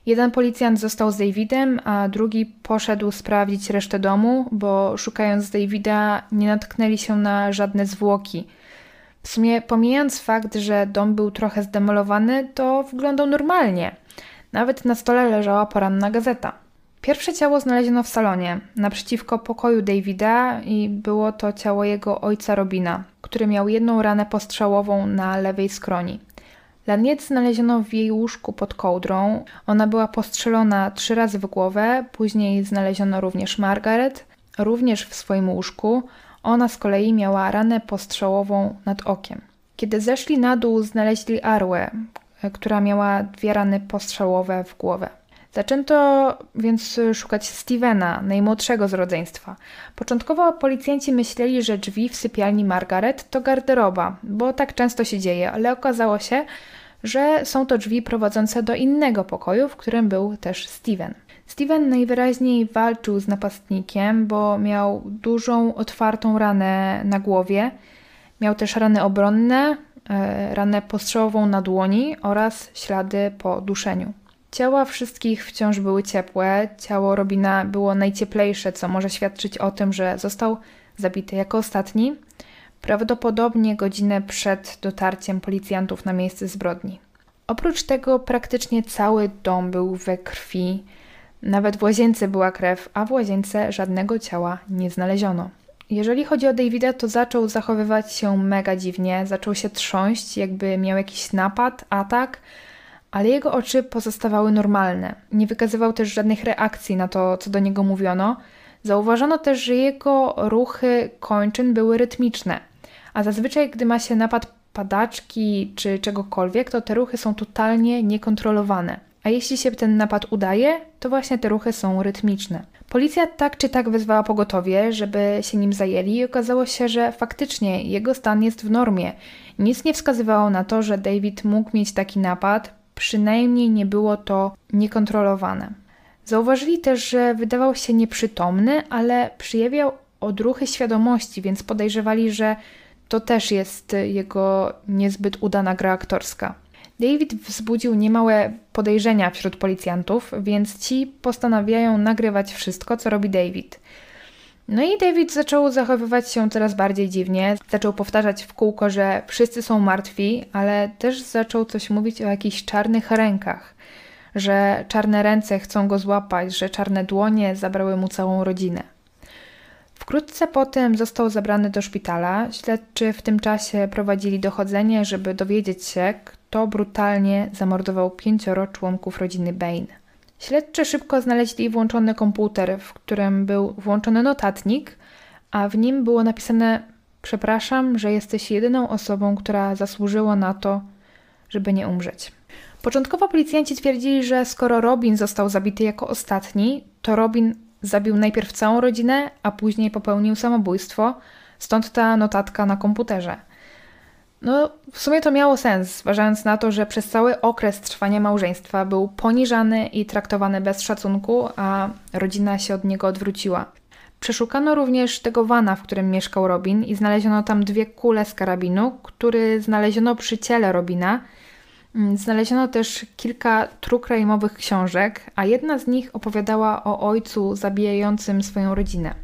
Jeden 0.06 0.32
policjant 0.32 0.80
został 0.80 1.12
z 1.12 1.18
Davidem, 1.18 1.80
a 1.84 2.10
drugi 2.10 2.46
poszedł 2.46 3.12
sprawdzić 3.12 3.70
resztę 3.70 4.00
domu, 4.00 4.50
bo 4.52 4.98
szukając 4.98 5.50
Davida 5.50 6.22
nie 6.32 6.48
natknęli 6.48 6.98
się 6.98 7.16
na 7.18 7.54
żadne 7.54 7.86
zwłoki. 7.86 8.48
W 9.26 9.28
sumie, 9.28 9.62
pomijając 9.62 10.22
fakt, 10.22 10.56
że 10.56 10.88
dom 10.88 11.16
był 11.16 11.32
trochę 11.32 11.64
zdemolowany, 11.64 12.50
to 12.56 12.84
wyglądał 12.84 13.28
normalnie. 13.28 13.96
Nawet 14.52 14.86
na 14.86 14.96
stole 14.96 15.30
leżała 15.30 15.66
poranna 15.66 16.12
gazeta. 16.12 16.54
Pierwsze 17.02 17.34
ciało 17.34 17.60
znaleziono 17.60 18.04
w 18.04 18.08
salonie, 18.08 18.60
naprzeciwko 18.76 19.40
pokoju 19.40 19.82
Davida 19.82 20.62
i 20.62 20.90
było 20.90 21.32
to 21.32 21.54
ciało 21.54 21.84
jego 21.84 22.22
ojca 22.22 22.56
Robina, 22.56 23.04
który 23.22 23.48
miał 23.48 23.70
jedną 23.70 24.02
ranę 24.02 24.26
postrzałową 24.26 25.08
na 25.08 25.38
lewej 25.38 25.70
skroni. 25.70 26.20
Laniec 26.88 27.28
znaleziono 27.28 27.84
w 27.84 27.94
jej 27.94 28.12
łóżku 28.12 28.54
pod 28.54 28.74
kołdrą. 28.74 29.46
Ona 29.68 29.88
była 29.88 30.08
postrzelona 30.08 30.92
trzy 30.92 31.16
razy 31.16 31.40
w 31.40 31.46
głowę, 31.46 32.06
później 32.12 32.64
znaleziono 32.64 33.22
również 33.22 33.58
Margaret, 33.58 34.26
również 34.58 35.06
w 35.06 35.16
swoim 35.16 35.50
łóżku. 35.50 36.04
Ona 36.46 36.68
z 36.68 36.78
kolei 36.78 37.14
miała 37.14 37.52
ranę 37.52 37.80
postrzałową 37.80 38.76
nad 38.86 39.02
okiem. 39.02 39.42
Kiedy 39.76 40.02
zeszli 40.02 40.40
na 40.40 40.58
dół, 40.58 40.84
znaleźli 40.84 41.42
Arłę, 41.42 41.92
która 42.54 42.82
miała 42.82 43.24
dwie 43.24 43.54
rany 43.54 43.80
postrzałowe 43.80 44.64
w 44.64 44.78
głowę. 44.78 45.10
Zaczęto 45.54 46.38
więc 46.56 47.00
szukać 47.14 47.48
Stevena, 47.48 48.22
najmłodszego 48.22 48.88
z 48.88 48.94
rodzeństwa. 48.94 49.56
Początkowo 49.96 50.54
policjanci 50.54 51.12
myśleli, 51.12 51.64
że 51.64 51.78
drzwi 51.78 52.10
w 52.10 52.16
sypialni 52.16 52.66
Margaret 52.66 53.30
to 53.30 53.42
garderoba, 53.42 54.16
bo 54.24 54.54
tak 54.54 54.74
często 54.74 55.04
się 55.04 55.20
dzieje, 55.20 55.52
ale 55.52 55.72
okazało 55.72 56.20
się, 56.20 56.46
że 57.04 57.46
są 57.46 57.66
to 57.66 57.78
drzwi 57.78 58.02
prowadzące 58.02 58.64
do 58.64 58.76
innego 58.76 59.24
pokoju, 59.24 59.70
w 59.70 59.76
którym 59.76 60.10
był 60.10 60.38
też 60.38 60.68
Steven. 60.68 61.14
Steven 61.46 61.90
najwyraźniej 61.90 62.66
walczył 62.66 63.20
z 63.20 63.28
napastnikiem, 63.28 64.28
bo 64.28 64.58
miał 64.58 65.02
dużą, 65.06 65.76
otwartą 65.76 66.40
ranę 66.40 67.02
na 67.04 67.20
głowie. 67.20 67.72
Miał 68.42 68.56
też 68.56 68.76
rany 68.76 69.04
obronne, 69.04 69.78
e, 70.10 70.56
ranę 70.56 70.82
postrzałową 70.82 71.46
na 71.46 71.62
dłoni 71.62 72.16
oraz 72.22 72.70
ślady 72.74 73.32
po 73.38 73.62
duszeniu. 73.62 74.14
Ciała 74.52 74.86
wszystkich 74.86 75.46
wciąż 75.46 75.80
były 75.80 76.04
ciepłe, 76.04 76.70
ciało 76.78 77.16
Robina 77.16 77.66
było 77.66 77.96
najcieplejsze, 77.96 78.72
co 78.72 78.88
może 78.88 79.10
świadczyć 79.10 79.58
o 79.58 79.72
tym, 79.72 79.94
że 79.94 80.18
został 80.18 80.58
zabity 80.98 81.36
jako 81.36 81.58
ostatni, 81.58 82.16
prawdopodobnie 82.82 83.76
godzinę 83.76 84.22
przed 84.22 84.78
dotarciem 84.82 85.42
policjantów 85.42 86.06
na 86.06 86.14
miejsce 86.14 86.48
zbrodni. 86.48 87.00
Oprócz 87.48 87.84
tego 87.84 88.20
praktycznie 88.20 88.84
cały 88.84 89.30
dom 89.44 89.72
był 89.72 89.96
we 89.96 90.18
krwi, 90.18 90.84
nawet 91.46 91.78
w 91.78 91.84
łazience 91.84 92.28
była 92.28 92.52
krew, 92.52 92.90
a 92.94 93.06
w 93.06 93.12
łazience 93.12 93.72
żadnego 93.72 94.20
ciała 94.20 94.58
nie 94.70 94.90
znaleziono. 94.90 95.50
Jeżeli 95.90 96.26
chodzi 96.26 96.48
o 96.48 96.54
Davida, 96.54 96.94
to 96.94 97.08
zaczął 97.08 97.48
zachowywać 97.48 98.14
się 98.14 98.38
mega 98.38 98.76
dziwnie, 98.76 99.24
zaczął 99.26 99.56
się 99.56 99.70
trząść, 99.70 100.38
jakby 100.38 100.78
miał 100.78 100.98
jakiś 100.98 101.34
napad, 101.34 101.86
atak, 101.90 102.38
ale 103.12 103.30
jego 103.30 103.52
oczy 103.52 103.84
pozostawały 103.84 104.52
normalne. 104.52 105.16
Nie 105.32 105.48
wykazywał 105.48 105.94
też 105.94 106.14
żadnych 106.14 106.44
reakcji 106.44 106.96
na 106.96 107.08
to, 107.08 107.38
co 107.38 107.50
do 107.50 107.60
niego 107.60 107.84
mówiono. 107.84 108.38
Zauważono 108.84 109.38
też, 109.38 109.60
że 109.60 109.76
jego 109.76 110.36
ruchy 110.38 111.10
kończyn 111.20 111.74
były 111.74 111.98
rytmiczne, 111.98 112.60
a 113.14 113.24
zazwyczaj, 113.24 113.70
gdy 113.70 113.86
ma 113.86 114.00
się 114.00 114.16
napad 114.16 114.52
padaczki 114.74 115.74
czy 115.76 116.00
czegokolwiek, 116.00 116.72
to 116.72 116.82
te 116.82 116.94
ruchy 116.94 117.18
są 117.18 117.36
totalnie 117.36 118.04
niekontrolowane. 118.04 119.00
A 119.26 119.30
jeśli 119.30 119.58
się 119.58 119.72
ten 119.72 119.98
napad 119.98 120.26
udaje, 120.32 120.82
to 121.00 121.10
właśnie 121.10 121.38
te 121.38 121.50
ruchy 121.50 121.74
są 121.74 122.04
rytmiczne. 122.04 122.64
Policja 122.90 123.28
tak 123.28 123.58
czy 123.58 123.70
tak 123.70 123.90
wezwała 123.90 124.24
pogotowie, 124.24 124.94
żeby 124.94 125.38
się 125.42 125.58
nim 125.58 125.74
zajęli 125.74 126.16
i 126.16 126.24
okazało 126.24 126.66
się, 126.66 126.90
że 126.90 127.12
faktycznie 127.12 127.84
jego 127.84 128.14
stan 128.14 128.44
jest 128.44 128.66
w 128.66 128.72
normie. 128.72 129.14
Nic 129.60 129.84
nie 129.84 129.94
wskazywało 129.94 130.50
na 130.50 130.64
to, 130.64 130.82
że 130.82 130.98
David 130.98 131.44
mógł 131.44 131.70
mieć 131.74 131.94
taki 131.94 132.20
napad, 132.20 132.74
przynajmniej 132.96 133.70
nie 133.70 133.86
było 133.86 134.18
to 134.18 134.56
niekontrolowane. 134.74 135.70
Zauważyli 136.26 136.80
też, 136.80 137.10
że 137.10 137.34
wydawał 137.34 137.76
się 137.76 137.94
nieprzytomny, 137.94 138.90
ale 138.90 139.30
przyjawiał 139.38 139.92
odruchy 140.20 140.68
świadomości, 140.68 141.42
więc 141.42 141.64
podejrzewali, 141.64 142.32
że 142.32 142.56
to 143.08 143.20
też 143.20 143.52
jest 143.52 143.96
jego 144.04 144.74
niezbyt 144.88 145.38
udana 145.42 145.76
gra 145.76 145.92
aktorska. 145.92 146.56
David 147.00 147.36
wzbudził 147.36 147.96
niemałe 147.96 148.54
podejrzenia 148.74 149.30
wśród 149.30 149.56
policjantów, 149.56 150.32
więc 150.42 150.80
ci 150.80 151.08
postanawiają 151.22 151.98
nagrywać 151.98 152.54
wszystko, 152.54 152.98
co 152.98 153.10
robi 153.10 153.30
David. 153.30 153.80
No 154.68 154.84
i 154.84 154.98
David 154.98 155.34
zaczął 155.34 155.72
zachowywać 155.72 156.32
się 156.32 156.50
coraz 156.50 156.74
bardziej 156.74 157.10
dziwnie. 157.10 157.56
Zaczął 157.70 157.94
powtarzać 157.94 158.44
w 158.44 158.54
kółko, 158.54 158.90
że 158.90 159.22
wszyscy 159.28 159.62
są 159.62 159.80
martwi, 159.80 160.46
ale 160.54 160.90
też 161.00 161.22
zaczął 161.22 161.66
coś 161.66 161.90
mówić 161.90 162.22
o 162.22 162.28
jakichś 162.28 162.66
czarnych 162.66 163.12
rękach, 163.12 163.76
że 164.36 164.86
czarne 164.88 165.24
ręce 165.24 165.60
chcą 165.60 165.88
go 165.88 166.00
złapać, 166.00 166.58
że 166.58 166.70
czarne 166.70 167.04
dłonie 167.04 167.56
zabrały 167.56 167.98
mu 167.98 168.08
całą 168.08 168.44
rodzinę. 168.44 168.84
Wkrótce 169.94 170.48
potem 170.48 170.98
został 170.98 171.30
zabrany 171.30 171.70
do 171.70 171.82
szpitala. 171.82 172.52
Śledczy 172.52 173.14
w 173.14 173.22
tym 173.22 173.40
czasie 173.40 173.88
prowadzili 173.92 174.40
dochodzenie, 174.40 175.06
żeby 175.06 175.34
dowiedzieć 175.34 175.86
się, 175.86 176.14
kto 176.50 176.68
brutalnie 176.68 177.50
zamordował 177.54 178.12
pięcioro 178.12 178.68
członków 178.68 179.18
rodziny 179.18 179.54
Bain. 179.54 179.88
Śledczy 180.40 180.86
szybko 180.86 181.22
znaleźli 181.22 181.70
włączony 181.70 182.16
komputer, 182.16 182.80
w 182.80 182.94
którym 182.94 183.46
był 183.46 183.74
włączony 183.78 184.24
notatnik, 184.24 184.98
a 185.52 185.70
w 185.70 185.78
nim 185.78 186.04
było 186.04 186.24
napisane: 186.24 186.84
Przepraszam, 187.22 188.00
że 188.00 188.12
jesteś 188.12 188.52
jedyną 188.52 188.90
osobą, 188.90 189.36
która 189.36 189.76
zasłużyła 189.76 190.36
na 190.36 190.54
to, 190.54 190.82
żeby 191.50 191.74
nie 191.74 191.88
umrzeć. 191.88 192.32
Początkowo 192.82 193.28
policjanci 193.28 193.76
twierdzili, 193.76 194.24
że 194.24 194.46
skoro 194.46 194.82
Robin 194.82 195.18
został 195.18 195.50
zabity 195.50 195.84
jako 195.84 196.08
ostatni, 196.08 196.84
to 197.02 197.16
Robin 197.16 197.56
zabił 197.82 198.18
najpierw 198.18 198.52
całą 198.52 198.82
rodzinę, 198.82 199.32
a 199.44 199.52
później 199.52 199.92
popełnił 199.92 200.36
samobójstwo, 200.36 201.16
stąd 201.60 201.92
ta 201.92 202.18
notatka 202.18 202.66
na 202.66 202.78
komputerze. 202.78 203.38
No, 204.46 204.70
w 204.92 205.00
sumie 205.00 205.22
to 205.22 205.32
miało 205.32 205.58
sens, 205.58 205.98
zważając 205.98 206.46
na 206.46 206.58
to, 206.58 206.72
że 206.72 206.86
przez 206.86 207.10
cały 207.10 207.42
okres 207.42 207.82
trwania 207.82 208.20
małżeństwa 208.20 208.86
był 208.86 209.08
poniżany 209.08 209.88
i 209.88 210.06
traktowany 210.06 210.62
bez 210.62 210.82
szacunku, 210.82 211.50
a 211.56 211.90
rodzina 212.14 212.60
się 212.60 212.76
od 212.76 212.84
niego 212.84 213.08
odwróciła. 213.08 213.66
Przeszukano 214.20 214.76
również 214.76 215.20
tego 215.20 215.46
wana, 215.46 215.76
w 215.76 215.82
którym 215.82 216.12
mieszkał 216.12 216.48
Robin 216.48 216.84
i 216.84 216.96
znaleziono 216.96 217.44
tam 217.44 217.64
dwie 217.64 217.86
kule 217.86 218.26
z 218.26 218.34
karabinu, 218.34 218.92
który 219.04 219.62
znaleziono 219.62 220.16
przy 220.16 220.38
ciele 220.38 220.72
Robina. 220.72 221.22
Mm, 221.96 222.18
znaleziono 222.18 222.68
też 222.68 223.06
kilka 223.18 223.68
trukrajmowych 223.82 224.54
książek, 224.54 225.32
a 225.36 225.46
jedna 225.46 225.80
z 225.80 225.88
nich 225.88 226.10
opowiadała 226.14 226.84
o 226.84 227.00
ojcu 227.00 227.56
zabijającym 227.56 228.44
swoją 228.44 228.76
rodzinę. 228.76 229.16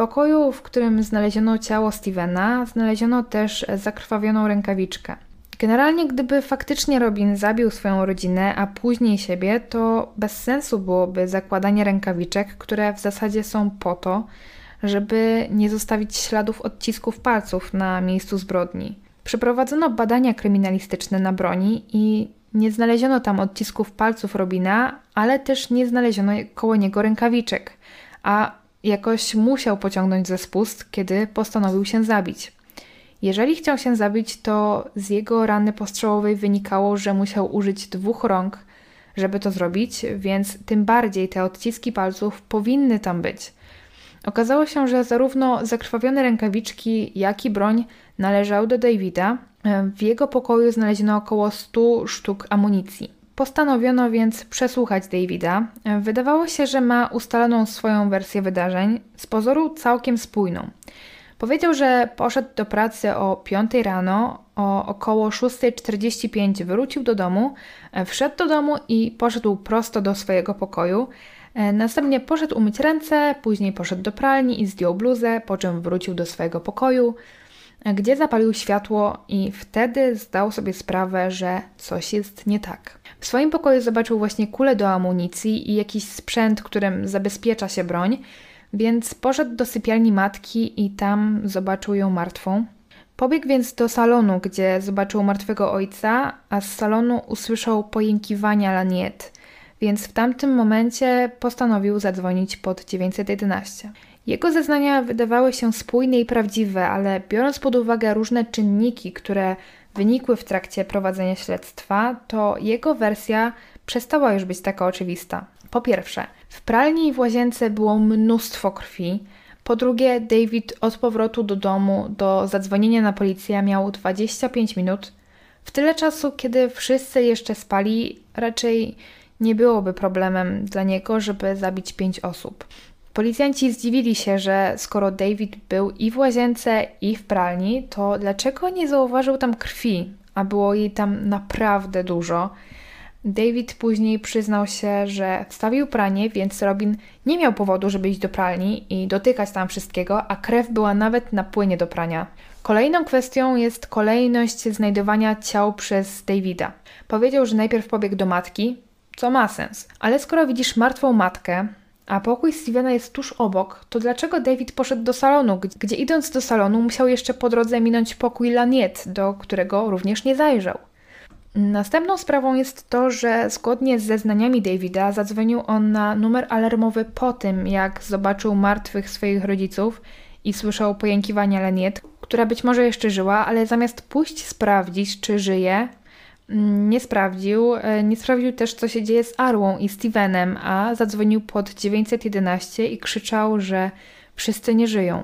Pokoju, 0.00 0.52
w 0.52 0.62
którym 0.62 1.02
znaleziono 1.02 1.58
ciało 1.58 1.92
Stevena, 1.92 2.66
znaleziono 2.66 3.22
też 3.22 3.66
zakrwawioną 3.74 4.48
rękawiczkę. 4.48 5.16
Generalnie, 5.58 6.08
gdyby 6.08 6.42
faktycznie 6.42 6.98
Robin 6.98 7.36
zabił 7.36 7.70
swoją 7.70 8.06
rodzinę, 8.06 8.54
a 8.54 8.66
później 8.66 9.18
siebie, 9.18 9.60
to 9.60 10.12
bez 10.16 10.42
sensu 10.42 10.78
byłoby 10.78 11.28
zakładanie 11.28 11.84
rękawiczek, 11.84 12.56
które 12.58 12.94
w 12.94 13.00
zasadzie 13.00 13.44
są 13.44 13.70
po 13.70 13.94
to, 13.94 14.26
żeby 14.82 15.48
nie 15.50 15.70
zostawić 15.70 16.16
śladów 16.16 16.60
odcisków 16.60 17.20
palców 17.20 17.74
na 17.74 18.00
miejscu 18.00 18.38
zbrodni. 18.38 18.98
Przeprowadzono 19.24 19.90
badania 19.90 20.34
kryminalistyczne 20.34 21.18
na 21.18 21.32
broni 21.32 21.84
i 21.92 22.30
nie 22.54 22.72
znaleziono 22.72 23.20
tam 23.20 23.40
odcisków 23.40 23.92
palców 23.92 24.34
Robina, 24.34 24.98
ale 25.14 25.38
też 25.38 25.70
nie 25.70 25.86
znaleziono 25.86 26.32
koło 26.54 26.76
niego 26.76 27.02
rękawiczek, 27.02 27.72
a 28.22 28.59
jakoś 28.82 29.34
musiał 29.34 29.76
pociągnąć 29.76 30.28
ze 30.28 30.38
spust, 30.38 30.90
kiedy 30.90 31.26
postanowił 31.26 31.84
się 31.84 32.04
zabić. 32.04 32.52
Jeżeli 33.22 33.56
chciał 33.56 33.78
się 33.78 33.96
zabić, 33.96 34.40
to 34.40 34.88
z 34.96 35.10
jego 35.10 35.46
rany 35.46 35.72
postrzałowej 35.72 36.36
wynikało, 36.36 36.96
że 36.96 37.14
musiał 37.14 37.54
użyć 37.56 37.86
dwóch 37.86 38.24
rąk, 38.24 38.58
żeby 39.16 39.40
to 39.40 39.50
zrobić, 39.50 40.06
więc 40.16 40.64
tym 40.64 40.84
bardziej 40.84 41.28
te 41.28 41.44
odciski 41.44 41.92
palców 41.92 42.42
powinny 42.42 43.00
tam 43.00 43.22
być. 43.22 43.52
Okazało 44.24 44.66
się, 44.66 44.88
że 44.88 45.04
zarówno 45.04 45.66
zakrwawione 45.66 46.22
rękawiczki, 46.22 47.18
jak 47.18 47.44
i 47.44 47.50
broń 47.50 47.84
należały 48.18 48.66
do 48.66 48.78
Davida. 48.78 49.38
W 49.96 50.02
jego 50.02 50.28
pokoju 50.28 50.72
znaleziono 50.72 51.16
około 51.16 51.50
100 51.50 52.06
sztuk 52.06 52.46
amunicji. 52.50 53.19
Postanowiono 53.40 54.10
więc 54.10 54.44
przesłuchać 54.44 55.08
Davida. 55.08 55.66
Wydawało 56.00 56.46
się, 56.46 56.66
że 56.66 56.80
ma 56.80 57.06
ustaloną 57.06 57.66
swoją 57.66 58.10
wersję 58.10 58.42
wydarzeń, 58.42 59.00
z 59.16 59.26
pozoru 59.26 59.74
całkiem 59.74 60.18
spójną. 60.18 60.70
Powiedział, 61.38 61.74
że 61.74 62.08
poszedł 62.16 62.48
do 62.56 62.64
pracy 62.64 63.14
o 63.14 63.36
5 63.36 63.74
rano, 63.74 64.44
o 64.56 64.86
około 64.86 65.28
6.45 65.28 66.64
wrócił 66.64 67.02
do 67.02 67.14
domu, 67.14 67.54
wszedł 68.06 68.36
do 68.36 68.48
domu 68.48 68.76
i 68.88 69.10
poszedł 69.18 69.56
prosto 69.56 70.00
do 70.00 70.14
swojego 70.14 70.54
pokoju. 70.54 71.08
Następnie 71.72 72.20
poszedł 72.20 72.58
umyć 72.58 72.80
ręce, 72.80 73.34
później 73.42 73.72
poszedł 73.72 74.02
do 74.02 74.12
pralni 74.12 74.62
i 74.62 74.66
zdjął 74.66 74.94
bluzę, 74.94 75.42
po 75.46 75.56
czym 75.56 75.80
wrócił 75.80 76.14
do 76.14 76.26
swojego 76.26 76.60
pokoju, 76.60 77.14
gdzie 77.84 78.16
zapalił 78.16 78.54
światło 78.54 79.24
i 79.28 79.52
wtedy 79.52 80.16
zdał 80.16 80.52
sobie 80.52 80.72
sprawę, 80.72 81.30
że 81.30 81.62
coś 81.76 82.12
jest 82.12 82.46
nie 82.46 82.60
tak. 82.60 82.98
W 83.20 83.26
swoim 83.26 83.50
pokoju 83.50 83.80
zobaczył 83.80 84.18
właśnie 84.18 84.46
kulę 84.46 84.76
do 84.76 84.88
amunicji 84.88 85.70
i 85.70 85.74
jakiś 85.74 86.04
sprzęt, 86.04 86.62
którym 86.62 87.08
zabezpiecza 87.08 87.68
się 87.68 87.84
broń, 87.84 88.18
więc 88.72 89.14
poszedł 89.14 89.56
do 89.56 89.66
sypialni 89.66 90.12
matki 90.12 90.84
i 90.84 90.90
tam 90.90 91.40
zobaczył 91.44 91.94
ją 91.94 92.10
martwą. 92.10 92.64
Pobiegł 93.16 93.48
więc 93.48 93.74
do 93.74 93.88
salonu, 93.88 94.40
gdzie 94.42 94.80
zobaczył 94.80 95.22
martwego 95.22 95.72
ojca, 95.72 96.32
a 96.50 96.60
z 96.60 96.72
salonu 96.72 97.22
usłyszał 97.26 97.84
pojękiwania 97.84 98.72
Laniet, 98.72 99.32
więc 99.80 100.06
w 100.06 100.12
tamtym 100.12 100.54
momencie 100.54 101.30
postanowił 101.40 102.00
zadzwonić 102.00 102.56
pod 102.56 102.84
911. 102.84 103.92
Jego 104.26 104.52
zeznania 104.52 105.02
wydawały 105.02 105.52
się 105.52 105.72
spójne 105.72 106.16
i 106.16 106.24
prawdziwe, 106.24 106.88
ale 106.88 107.20
biorąc 107.28 107.58
pod 107.58 107.76
uwagę 107.76 108.14
różne 108.14 108.44
czynniki, 108.44 109.12
które 109.12 109.56
wynikły 109.94 110.36
w 110.36 110.44
trakcie 110.44 110.84
prowadzenia 110.84 111.36
śledztwa, 111.36 112.16
to 112.28 112.54
jego 112.60 112.94
wersja 112.94 113.52
przestała 113.86 114.32
już 114.32 114.44
być 114.44 114.60
taka 114.60 114.86
oczywista. 114.86 115.46
Po 115.70 115.80
pierwsze, 115.80 116.26
w 116.48 116.60
pralni 116.60 117.08
i 117.08 117.12
w 117.12 117.18
łazience 117.18 117.70
było 117.70 117.98
mnóstwo 117.98 118.70
krwi. 118.70 119.24
Po 119.64 119.76
drugie, 119.76 120.20
David 120.20 120.72
od 120.80 120.96
powrotu 120.96 121.42
do 121.42 121.56
domu 121.56 122.06
do 122.18 122.48
zadzwonienia 122.48 123.02
na 123.02 123.12
policję 123.12 123.62
miał 123.62 123.90
25 123.90 124.76
minut. 124.76 125.12
W 125.64 125.70
tyle 125.70 125.94
czasu, 125.94 126.32
kiedy 126.32 126.70
wszyscy 126.70 127.22
jeszcze 127.22 127.54
spali, 127.54 128.22
raczej 128.34 128.96
nie 129.40 129.54
byłoby 129.54 129.92
problemem 129.92 130.64
dla 130.64 130.82
niego, 130.82 131.20
żeby 131.20 131.56
zabić 131.56 131.92
pięć 131.92 132.20
osób. 132.20 132.64
Policjanci 133.14 133.72
zdziwili 133.72 134.14
się, 134.14 134.38
że 134.38 134.74
skoro 134.76 135.10
David 135.10 135.56
był 135.68 135.90
i 135.90 136.10
w 136.10 136.18
łazience, 136.18 136.86
i 137.00 137.16
w 137.16 137.26
pralni, 137.26 137.82
to 137.90 138.18
dlaczego 138.18 138.70
nie 138.70 138.88
zauważył 138.88 139.38
tam 139.38 139.54
krwi, 139.54 140.12
a 140.34 140.44
było 140.44 140.74
jej 140.74 140.90
tam 140.90 141.28
naprawdę 141.28 142.04
dużo. 142.04 142.50
David 143.24 143.74
później 143.74 144.18
przyznał 144.18 144.66
się, 144.66 145.06
że 145.06 145.44
wstawił 145.48 145.86
pranie, 145.86 146.30
więc 146.30 146.62
Robin 146.62 146.96
nie 147.26 147.38
miał 147.38 147.52
powodu, 147.52 147.90
żeby 147.90 148.08
iść 148.08 148.18
do 148.18 148.28
pralni 148.28 149.02
i 149.02 149.06
dotykać 149.06 149.50
tam 149.50 149.68
wszystkiego, 149.68 150.30
a 150.30 150.36
krew 150.36 150.70
była 150.70 150.94
nawet 150.94 151.32
na 151.32 151.44
płynie 151.44 151.76
do 151.76 151.86
prania. 151.86 152.26
Kolejną 152.62 153.04
kwestią 153.04 153.56
jest 153.56 153.86
kolejność 153.86 154.68
znajdowania 154.68 155.36
ciał 155.36 155.72
przez 155.72 156.24
Davida. 156.24 156.72
Powiedział, 157.08 157.46
że 157.46 157.56
najpierw 157.56 157.88
pobiegł 157.88 158.16
do 158.16 158.26
matki, 158.26 158.76
co 159.16 159.30
ma 159.30 159.48
sens, 159.48 159.88
ale 160.00 160.18
skoro 160.18 160.46
widzisz 160.46 160.76
martwą 160.76 161.12
matkę, 161.12 161.68
a 162.10 162.20
pokój 162.20 162.52
Stevena 162.52 162.92
jest 162.92 163.12
tuż 163.12 163.32
obok, 163.32 163.84
to 163.88 164.00
dlaczego 164.00 164.40
David 164.40 164.72
poszedł 164.72 165.02
do 165.02 165.12
salonu, 165.12 165.60
gdzie 165.78 165.96
idąc 165.96 166.30
do 166.30 166.40
salonu 166.40 166.82
musiał 166.82 167.08
jeszcze 167.08 167.34
po 167.34 167.48
drodze 167.48 167.80
minąć 167.80 168.14
pokój 168.14 168.50
Laniet, 168.50 169.04
do 169.06 169.34
którego 169.34 169.90
również 169.90 170.24
nie 170.24 170.36
zajrzał? 170.36 170.78
Następną 171.54 172.16
sprawą 172.16 172.54
jest 172.54 172.90
to, 172.90 173.10
że 173.10 173.50
zgodnie 173.50 173.98
z 173.98 174.02
zeznaniami 174.02 174.62
Davida 174.62 175.12
zadzwonił 175.12 175.62
on 175.66 175.92
na 175.92 176.14
numer 176.14 176.46
alarmowy 176.48 177.04
po 177.04 177.32
tym, 177.32 177.66
jak 177.66 178.02
zobaczył 178.02 178.54
martwych 178.54 179.10
swoich 179.10 179.44
rodziców 179.44 180.02
i 180.44 180.52
słyszał 180.52 180.94
pojękiwania 180.94 181.60
Leniet, 181.60 182.00
która 182.20 182.46
być 182.46 182.64
może 182.64 182.84
jeszcze 182.84 183.10
żyła, 183.10 183.46
ale 183.46 183.66
zamiast 183.66 184.02
pójść 184.02 184.46
sprawdzić, 184.46 185.20
czy 185.20 185.38
żyje, 185.38 185.88
nie 186.88 187.00
sprawdził. 187.00 187.74
E, 187.74 188.02
nie 188.02 188.16
sprawdził 188.16 188.52
też, 188.52 188.74
co 188.74 188.88
się 188.88 189.02
dzieje 189.02 189.24
z 189.24 189.34
Arłą 189.36 189.78
i 189.78 189.88
Stevenem, 189.88 190.58
a 190.62 190.94
zadzwonił 190.94 191.40
pod 191.40 191.74
911 191.74 192.86
i 192.86 192.98
krzyczał, 192.98 193.60
że 193.60 193.90
wszyscy 194.36 194.74
nie 194.74 194.88
żyją. 194.88 195.22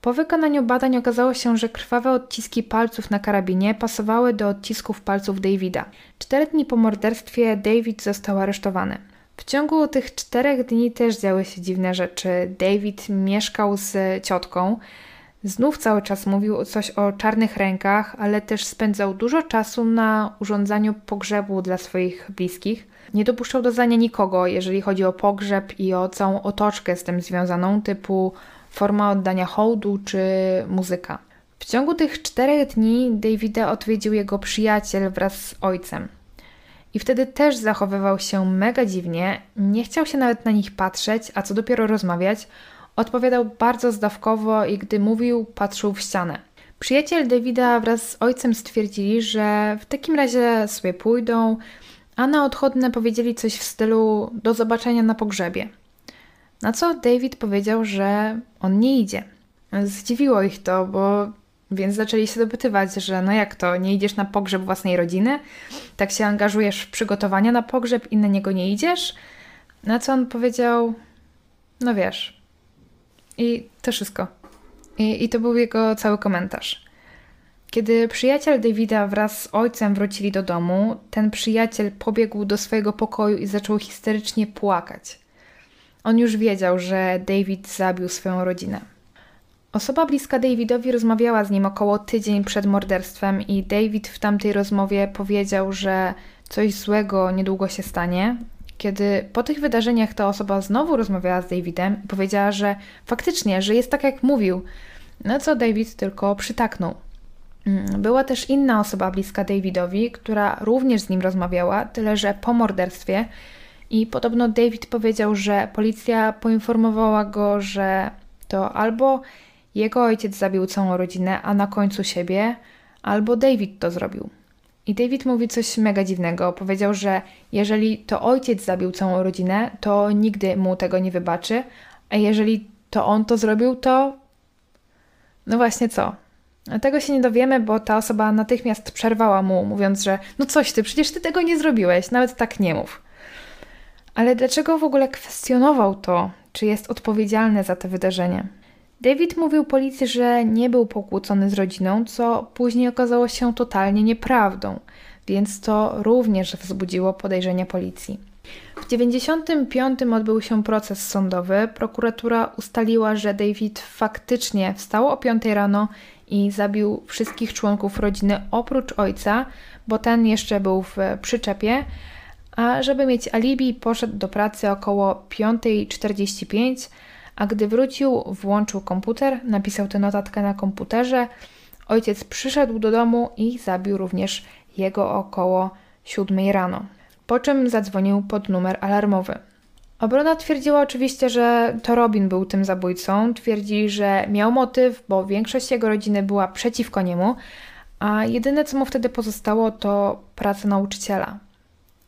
Po 0.00 0.12
wykonaniu 0.12 0.62
badań 0.62 0.96
okazało 0.96 1.34
się, 1.34 1.56
że 1.56 1.68
krwawe 1.68 2.10
odciski 2.12 2.62
palców 2.62 3.10
na 3.10 3.18
karabinie 3.18 3.74
pasowały 3.74 4.32
do 4.32 4.48
odcisków 4.48 5.00
palców 5.00 5.40
Davida. 5.40 5.84
Cztery 6.18 6.46
dni 6.46 6.64
po 6.64 6.76
morderstwie 6.76 7.56
David 7.56 8.02
został 8.02 8.38
aresztowany. 8.38 8.98
W 9.36 9.44
ciągu 9.44 9.88
tych 9.88 10.14
czterech 10.14 10.66
dni 10.66 10.92
też 10.92 11.20
działy 11.20 11.44
się 11.44 11.60
dziwne 11.60 11.94
rzeczy. 11.94 12.28
David 12.58 13.08
mieszkał 13.08 13.76
z 13.76 14.24
ciotką. 14.24 14.78
Znów 15.44 15.78
cały 15.78 16.02
czas 16.02 16.26
mówił 16.26 16.64
coś 16.64 16.90
o 16.90 17.12
czarnych 17.12 17.56
rękach, 17.56 18.16
ale 18.18 18.40
też 18.40 18.64
spędzał 18.64 19.14
dużo 19.14 19.42
czasu 19.42 19.84
na 19.84 20.36
urządzaniu 20.40 20.94
pogrzebu 21.06 21.62
dla 21.62 21.76
swoich 21.76 22.30
bliskich. 22.36 22.86
Nie 23.14 23.24
dopuszczał 23.24 23.62
do 23.62 23.72
zdania 23.72 23.96
nikogo, 23.96 24.46
jeżeli 24.46 24.80
chodzi 24.80 25.04
o 25.04 25.12
pogrzeb 25.12 25.80
i 25.80 25.94
o 25.94 26.08
całą 26.08 26.42
otoczkę 26.42 26.96
z 26.96 27.04
tym 27.04 27.20
związaną, 27.20 27.82
typu 27.82 28.32
forma 28.70 29.10
oddania 29.10 29.46
hołdu 29.46 29.98
czy 30.04 30.18
muzyka. 30.68 31.18
W 31.58 31.64
ciągu 31.64 31.94
tych 31.94 32.22
czterech 32.22 32.68
dni 32.68 33.10
Davida 33.12 33.70
odwiedził 33.70 34.12
jego 34.12 34.38
przyjaciel 34.38 35.10
wraz 35.10 35.34
z 35.34 35.54
ojcem. 35.60 36.08
I 36.94 36.98
wtedy 36.98 37.26
też 37.26 37.56
zachowywał 37.56 38.18
się 38.18 38.46
mega 38.46 38.86
dziwnie, 38.86 39.42
nie 39.56 39.84
chciał 39.84 40.06
się 40.06 40.18
nawet 40.18 40.44
na 40.44 40.50
nich 40.50 40.76
patrzeć, 40.76 41.32
a 41.34 41.42
co 41.42 41.54
dopiero 41.54 41.86
rozmawiać. 41.86 42.48
Odpowiadał 42.98 43.44
bardzo 43.44 43.92
zdawkowo 43.92 44.64
i 44.64 44.78
gdy 44.78 45.00
mówił, 45.00 45.44
patrzył 45.54 45.92
w 45.92 46.00
ścianę. 46.00 46.38
Przyjaciel 46.78 47.28
Davida 47.28 47.80
wraz 47.80 48.10
z 48.10 48.16
ojcem 48.20 48.54
stwierdzili, 48.54 49.22
że 49.22 49.78
w 49.80 49.86
takim 49.86 50.14
razie 50.14 50.68
sobie 50.68 50.94
pójdą, 50.94 51.56
a 52.16 52.26
na 52.26 52.44
odchodne 52.44 52.90
powiedzieli 52.90 53.34
coś 53.34 53.56
w 53.56 53.62
stylu 53.62 54.30
do 54.42 54.54
zobaczenia 54.54 55.02
na 55.02 55.14
pogrzebie. 55.14 55.68
Na 56.62 56.72
co 56.72 56.94
David 56.94 57.36
powiedział, 57.36 57.84
że 57.84 58.40
on 58.60 58.80
nie 58.80 59.00
idzie. 59.00 59.24
Zdziwiło 59.84 60.42
ich 60.42 60.62
to, 60.62 60.86
bo 60.86 61.28
więc 61.70 61.94
zaczęli 61.94 62.26
się 62.26 62.40
dopytywać, 62.40 62.94
że 62.94 63.22
no 63.22 63.32
jak 63.32 63.54
to, 63.54 63.76
nie 63.76 63.94
idziesz 63.94 64.16
na 64.16 64.24
pogrzeb 64.24 64.62
własnej 64.62 64.96
rodziny? 64.96 65.38
Tak 65.96 66.10
się 66.10 66.26
angażujesz 66.26 66.82
w 66.82 66.90
przygotowania 66.90 67.52
na 67.52 67.62
pogrzeb 67.62 68.12
i 68.12 68.16
na 68.16 68.28
niego 68.28 68.52
nie 68.52 68.72
idziesz? 68.72 69.14
Na 69.84 69.98
co 69.98 70.12
on 70.12 70.26
powiedział, 70.26 70.94
no 71.80 71.94
wiesz. 71.94 72.37
I 73.38 73.68
to 73.82 73.92
wszystko. 73.92 74.26
I, 74.98 75.24
i 75.24 75.28
to 75.28 75.40
był 75.40 75.56
jego 75.56 75.94
cały 75.94 76.18
komentarz. 76.18 76.84
Kiedy 77.70 78.08
przyjaciel 78.08 78.60
Davida 78.60 79.06
wraz 79.06 79.42
z 79.42 79.48
ojcem 79.52 79.94
wrócili 79.94 80.32
do 80.32 80.42
domu, 80.42 80.96
ten 81.10 81.30
przyjaciel 81.30 81.90
pobiegł 81.92 82.44
do 82.44 82.56
swojego 82.56 82.92
pokoju 82.92 83.36
i 83.36 83.46
zaczął 83.46 83.78
histerycznie 83.78 84.46
płakać. 84.46 85.18
On 86.04 86.18
już 86.18 86.36
wiedział, 86.36 86.78
że 86.78 87.20
David 87.26 87.68
zabił 87.68 88.08
swoją 88.08 88.44
rodzinę. 88.44 88.80
Osoba 89.72 90.06
bliska 90.06 90.38
Davidowi 90.38 90.92
rozmawiała 90.92 91.44
z 91.44 91.50
nim 91.50 91.66
około 91.66 91.98
tydzień 91.98 92.44
przed 92.44 92.66
morderstwem 92.66 93.42
i 93.42 93.62
David 93.62 94.08
w 94.08 94.18
tamtej 94.18 94.52
rozmowie 94.52 95.08
powiedział, 95.12 95.72
że 95.72 96.14
coś 96.48 96.74
złego 96.74 97.30
niedługo 97.30 97.68
się 97.68 97.82
stanie. 97.82 98.36
Kiedy 98.78 99.28
po 99.32 99.42
tych 99.42 99.60
wydarzeniach 99.60 100.14
ta 100.14 100.28
osoba 100.28 100.60
znowu 100.60 100.96
rozmawiała 100.96 101.42
z 101.42 101.48
Davidem 101.48 101.96
i 102.04 102.08
powiedziała, 102.08 102.52
że 102.52 102.76
faktycznie, 103.06 103.62
że 103.62 103.74
jest 103.74 103.90
tak 103.90 104.04
jak 104.04 104.22
mówił, 104.22 104.64
na 105.24 105.38
co 105.38 105.56
David 105.56 105.96
tylko 105.96 106.36
przytaknął. 106.36 106.94
Mm, 107.66 108.02
była 108.02 108.24
też 108.24 108.50
inna 108.50 108.80
osoba 108.80 109.10
bliska 109.10 109.44
Davidowi, 109.44 110.10
która 110.10 110.56
również 110.60 111.00
z 111.00 111.08
nim 111.08 111.20
rozmawiała, 111.20 111.84
tyle 111.84 112.16
że 112.16 112.34
po 112.40 112.52
morderstwie 112.52 113.24
i 113.90 114.06
podobno 114.06 114.48
David 114.48 114.86
powiedział, 114.86 115.34
że 115.34 115.68
policja 115.72 116.32
poinformowała 116.32 117.24
go, 117.24 117.60
że 117.60 118.10
to 118.48 118.72
albo 118.72 119.20
jego 119.74 120.04
ojciec 120.04 120.36
zabił 120.36 120.66
całą 120.66 120.96
rodzinę, 120.96 121.42
a 121.42 121.54
na 121.54 121.66
końcu 121.66 122.04
siebie, 122.04 122.56
albo 123.02 123.36
David 123.36 123.78
to 123.78 123.90
zrobił. 123.90 124.30
I 124.88 124.94
David 124.94 125.26
mówi 125.26 125.48
coś 125.48 125.78
mega 125.78 126.04
dziwnego. 126.04 126.52
Powiedział, 126.52 126.94
że 126.94 127.22
jeżeli 127.52 127.98
to 127.98 128.22
ojciec 128.22 128.64
zabił 128.64 128.92
całą 128.92 129.22
rodzinę, 129.22 129.70
to 129.80 130.10
nigdy 130.10 130.56
mu 130.56 130.76
tego 130.76 130.98
nie 130.98 131.10
wybaczy, 131.10 131.62
a 132.10 132.16
jeżeli 132.16 132.70
to 132.90 133.06
on 133.06 133.24
to 133.24 133.36
zrobił, 133.36 133.76
to. 133.76 134.16
No 135.46 135.56
właśnie 135.56 135.88
co? 135.88 136.14
Tego 136.82 137.00
się 137.00 137.12
nie 137.12 137.20
dowiemy, 137.20 137.60
bo 137.60 137.80
ta 137.80 137.96
osoba 137.96 138.32
natychmiast 138.32 138.92
przerwała 138.92 139.42
mu, 139.42 139.64
mówiąc, 139.64 140.02
że 140.02 140.18
no 140.38 140.46
coś 140.46 140.72
ty, 140.72 140.82
przecież 140.82 141.12
ty 141.12 141.20
tego 141.20 141.42
nie 141.42 141.58
zrobiłeś, 141.58 142.10
nawet 142.10 142.36
tak 142.36 142.60
nie 142.60 142.74
mów. 142.74 143.02
Ale 144.14 144.36
dlaczego 144.36 144.78
w 144.78 144.84
ogóle 144.84 145.08
kwestionował 145.08 145.94
to, 145.94 146.30
czy 146.52 146.66
jest 146.66 146.90
odpowiedzialny 146.90 147.64
za 147.64 147.76
te 147.76 147.88
wydarzenie? 147.88 148.46
David 149.00 149.36
mówił 149.36 149.64
policji, 149.64 150.06
że 150.06 150.44
nie 150.44 150.70
był 150.70 150.86
pokłócony 150.86 151.50
z 151.50 151.54
rodziną, 151.54 152.04
co 152.04 152.50
później 152.54 152.88
okazało 152.88 153.28
się 153.28 153.54
totalnie 153.54 154.02
nieprawdą, 154.02 154.80
więc 155.26 155.60
to 155.60 156.02
również 156.02 156.56
wzbudziło 156.56 157.12
podejrzenia 157.12 157.66
policji. 157.66 158.20
W 158.76 158.80
W 158.80 158.90
1995 158.90 160.02
odbył 160.12 160.40
się 160.40 160.62
proces 160.62 161.06
sądowy. 161.06 161.68
Prokuratura 161.74 162.52
ustaliła, 162.58 163.16
że 163.16 163.34
David 163.34 163.78
faktycznie 163.78 164.74
wstał 164.74 165.08
o 165.08 165.16
5 165.16 165.44
rano 165.44 165.88
i 166.28 166.50
zabił 166.50 167.02
wszystkich 167.06 167.54
członków 167.54 167.98
rodziny 167.98 168.40
oprócz 168.50 168.98
ojca, 168.98 169.46
bo 169.88 169.98
ten 169.98 170.26
jeszcze 170.26 170.60
był 170.60 170.82
w 170.82 170.96
przyczepie. 171.22 171.84
A 172.56 172.82
żeby 172.82 173.06
mieć 173.06 173.28
alibi, 173.34 173.74
poszedł 173.74 174.16
do 174.16 174.28
pracy 174.28 174.70
około 174.70 175.22
5.45, 175.30 176.90
a 177.38 177.46
gdy 177.46 177.68
wrócił, 177.68 178.22
włączył 178.26 178.80
komputer, 178.80 179.40
napisał 179.44 179.88
tę 179.88 179.98
notatkę 179.98 180.42
na 180.42 180.54
komputerze. 180.54 181.28
Ojciec 181.88 182.24
przyszedł 182.24 182.78
do 182.78 182.90
domu 182.90 183.30
i 183.36 183.58
zabił 183.58 183.98
również 183.98 184.44
jego 184.76 185.14
około 185.14 185.70
7 186.04 186.50
rano 186.50 186.82
po 187.28 187.40
czym 187.40 187.68
zadzwonił 187.68 188.22
pod 188.22 188.48
numer 188.48 188.78
alarmowy. 188.80 189.38
Obrona 190.00 190.36
twierdziła 190.36 190.80
oczywiście, 190.80 191.30
że 191.30 191.76
to 191.82 191.94
Robin 191.94 192.28
był 192.28 192.46
tym 192.46 192.64
zabójcą. 192.64 193.34
Twierdzi, 193.34 193.88
że 193.88 194.26
miał 194.28 194.52
motyw, 194.52 195.02
bo 195.08 195.26
większość 195.26 195.70
jego 195.70 195.88
rodziny 195.88 196.22
była 196.22 196.48
przeciwko 196.48 197.02
niemu, 197.02 197.36
a 197.98 198.24
jedyne 198.24 198.64
co 198.64 198.78
mu 198.78 198.84
wtedy 198.84 199.08
pozostało 199.08 199.70
to 199.70 200.20
praca 200.36 200.68
nauczyciela. 200.68 201.38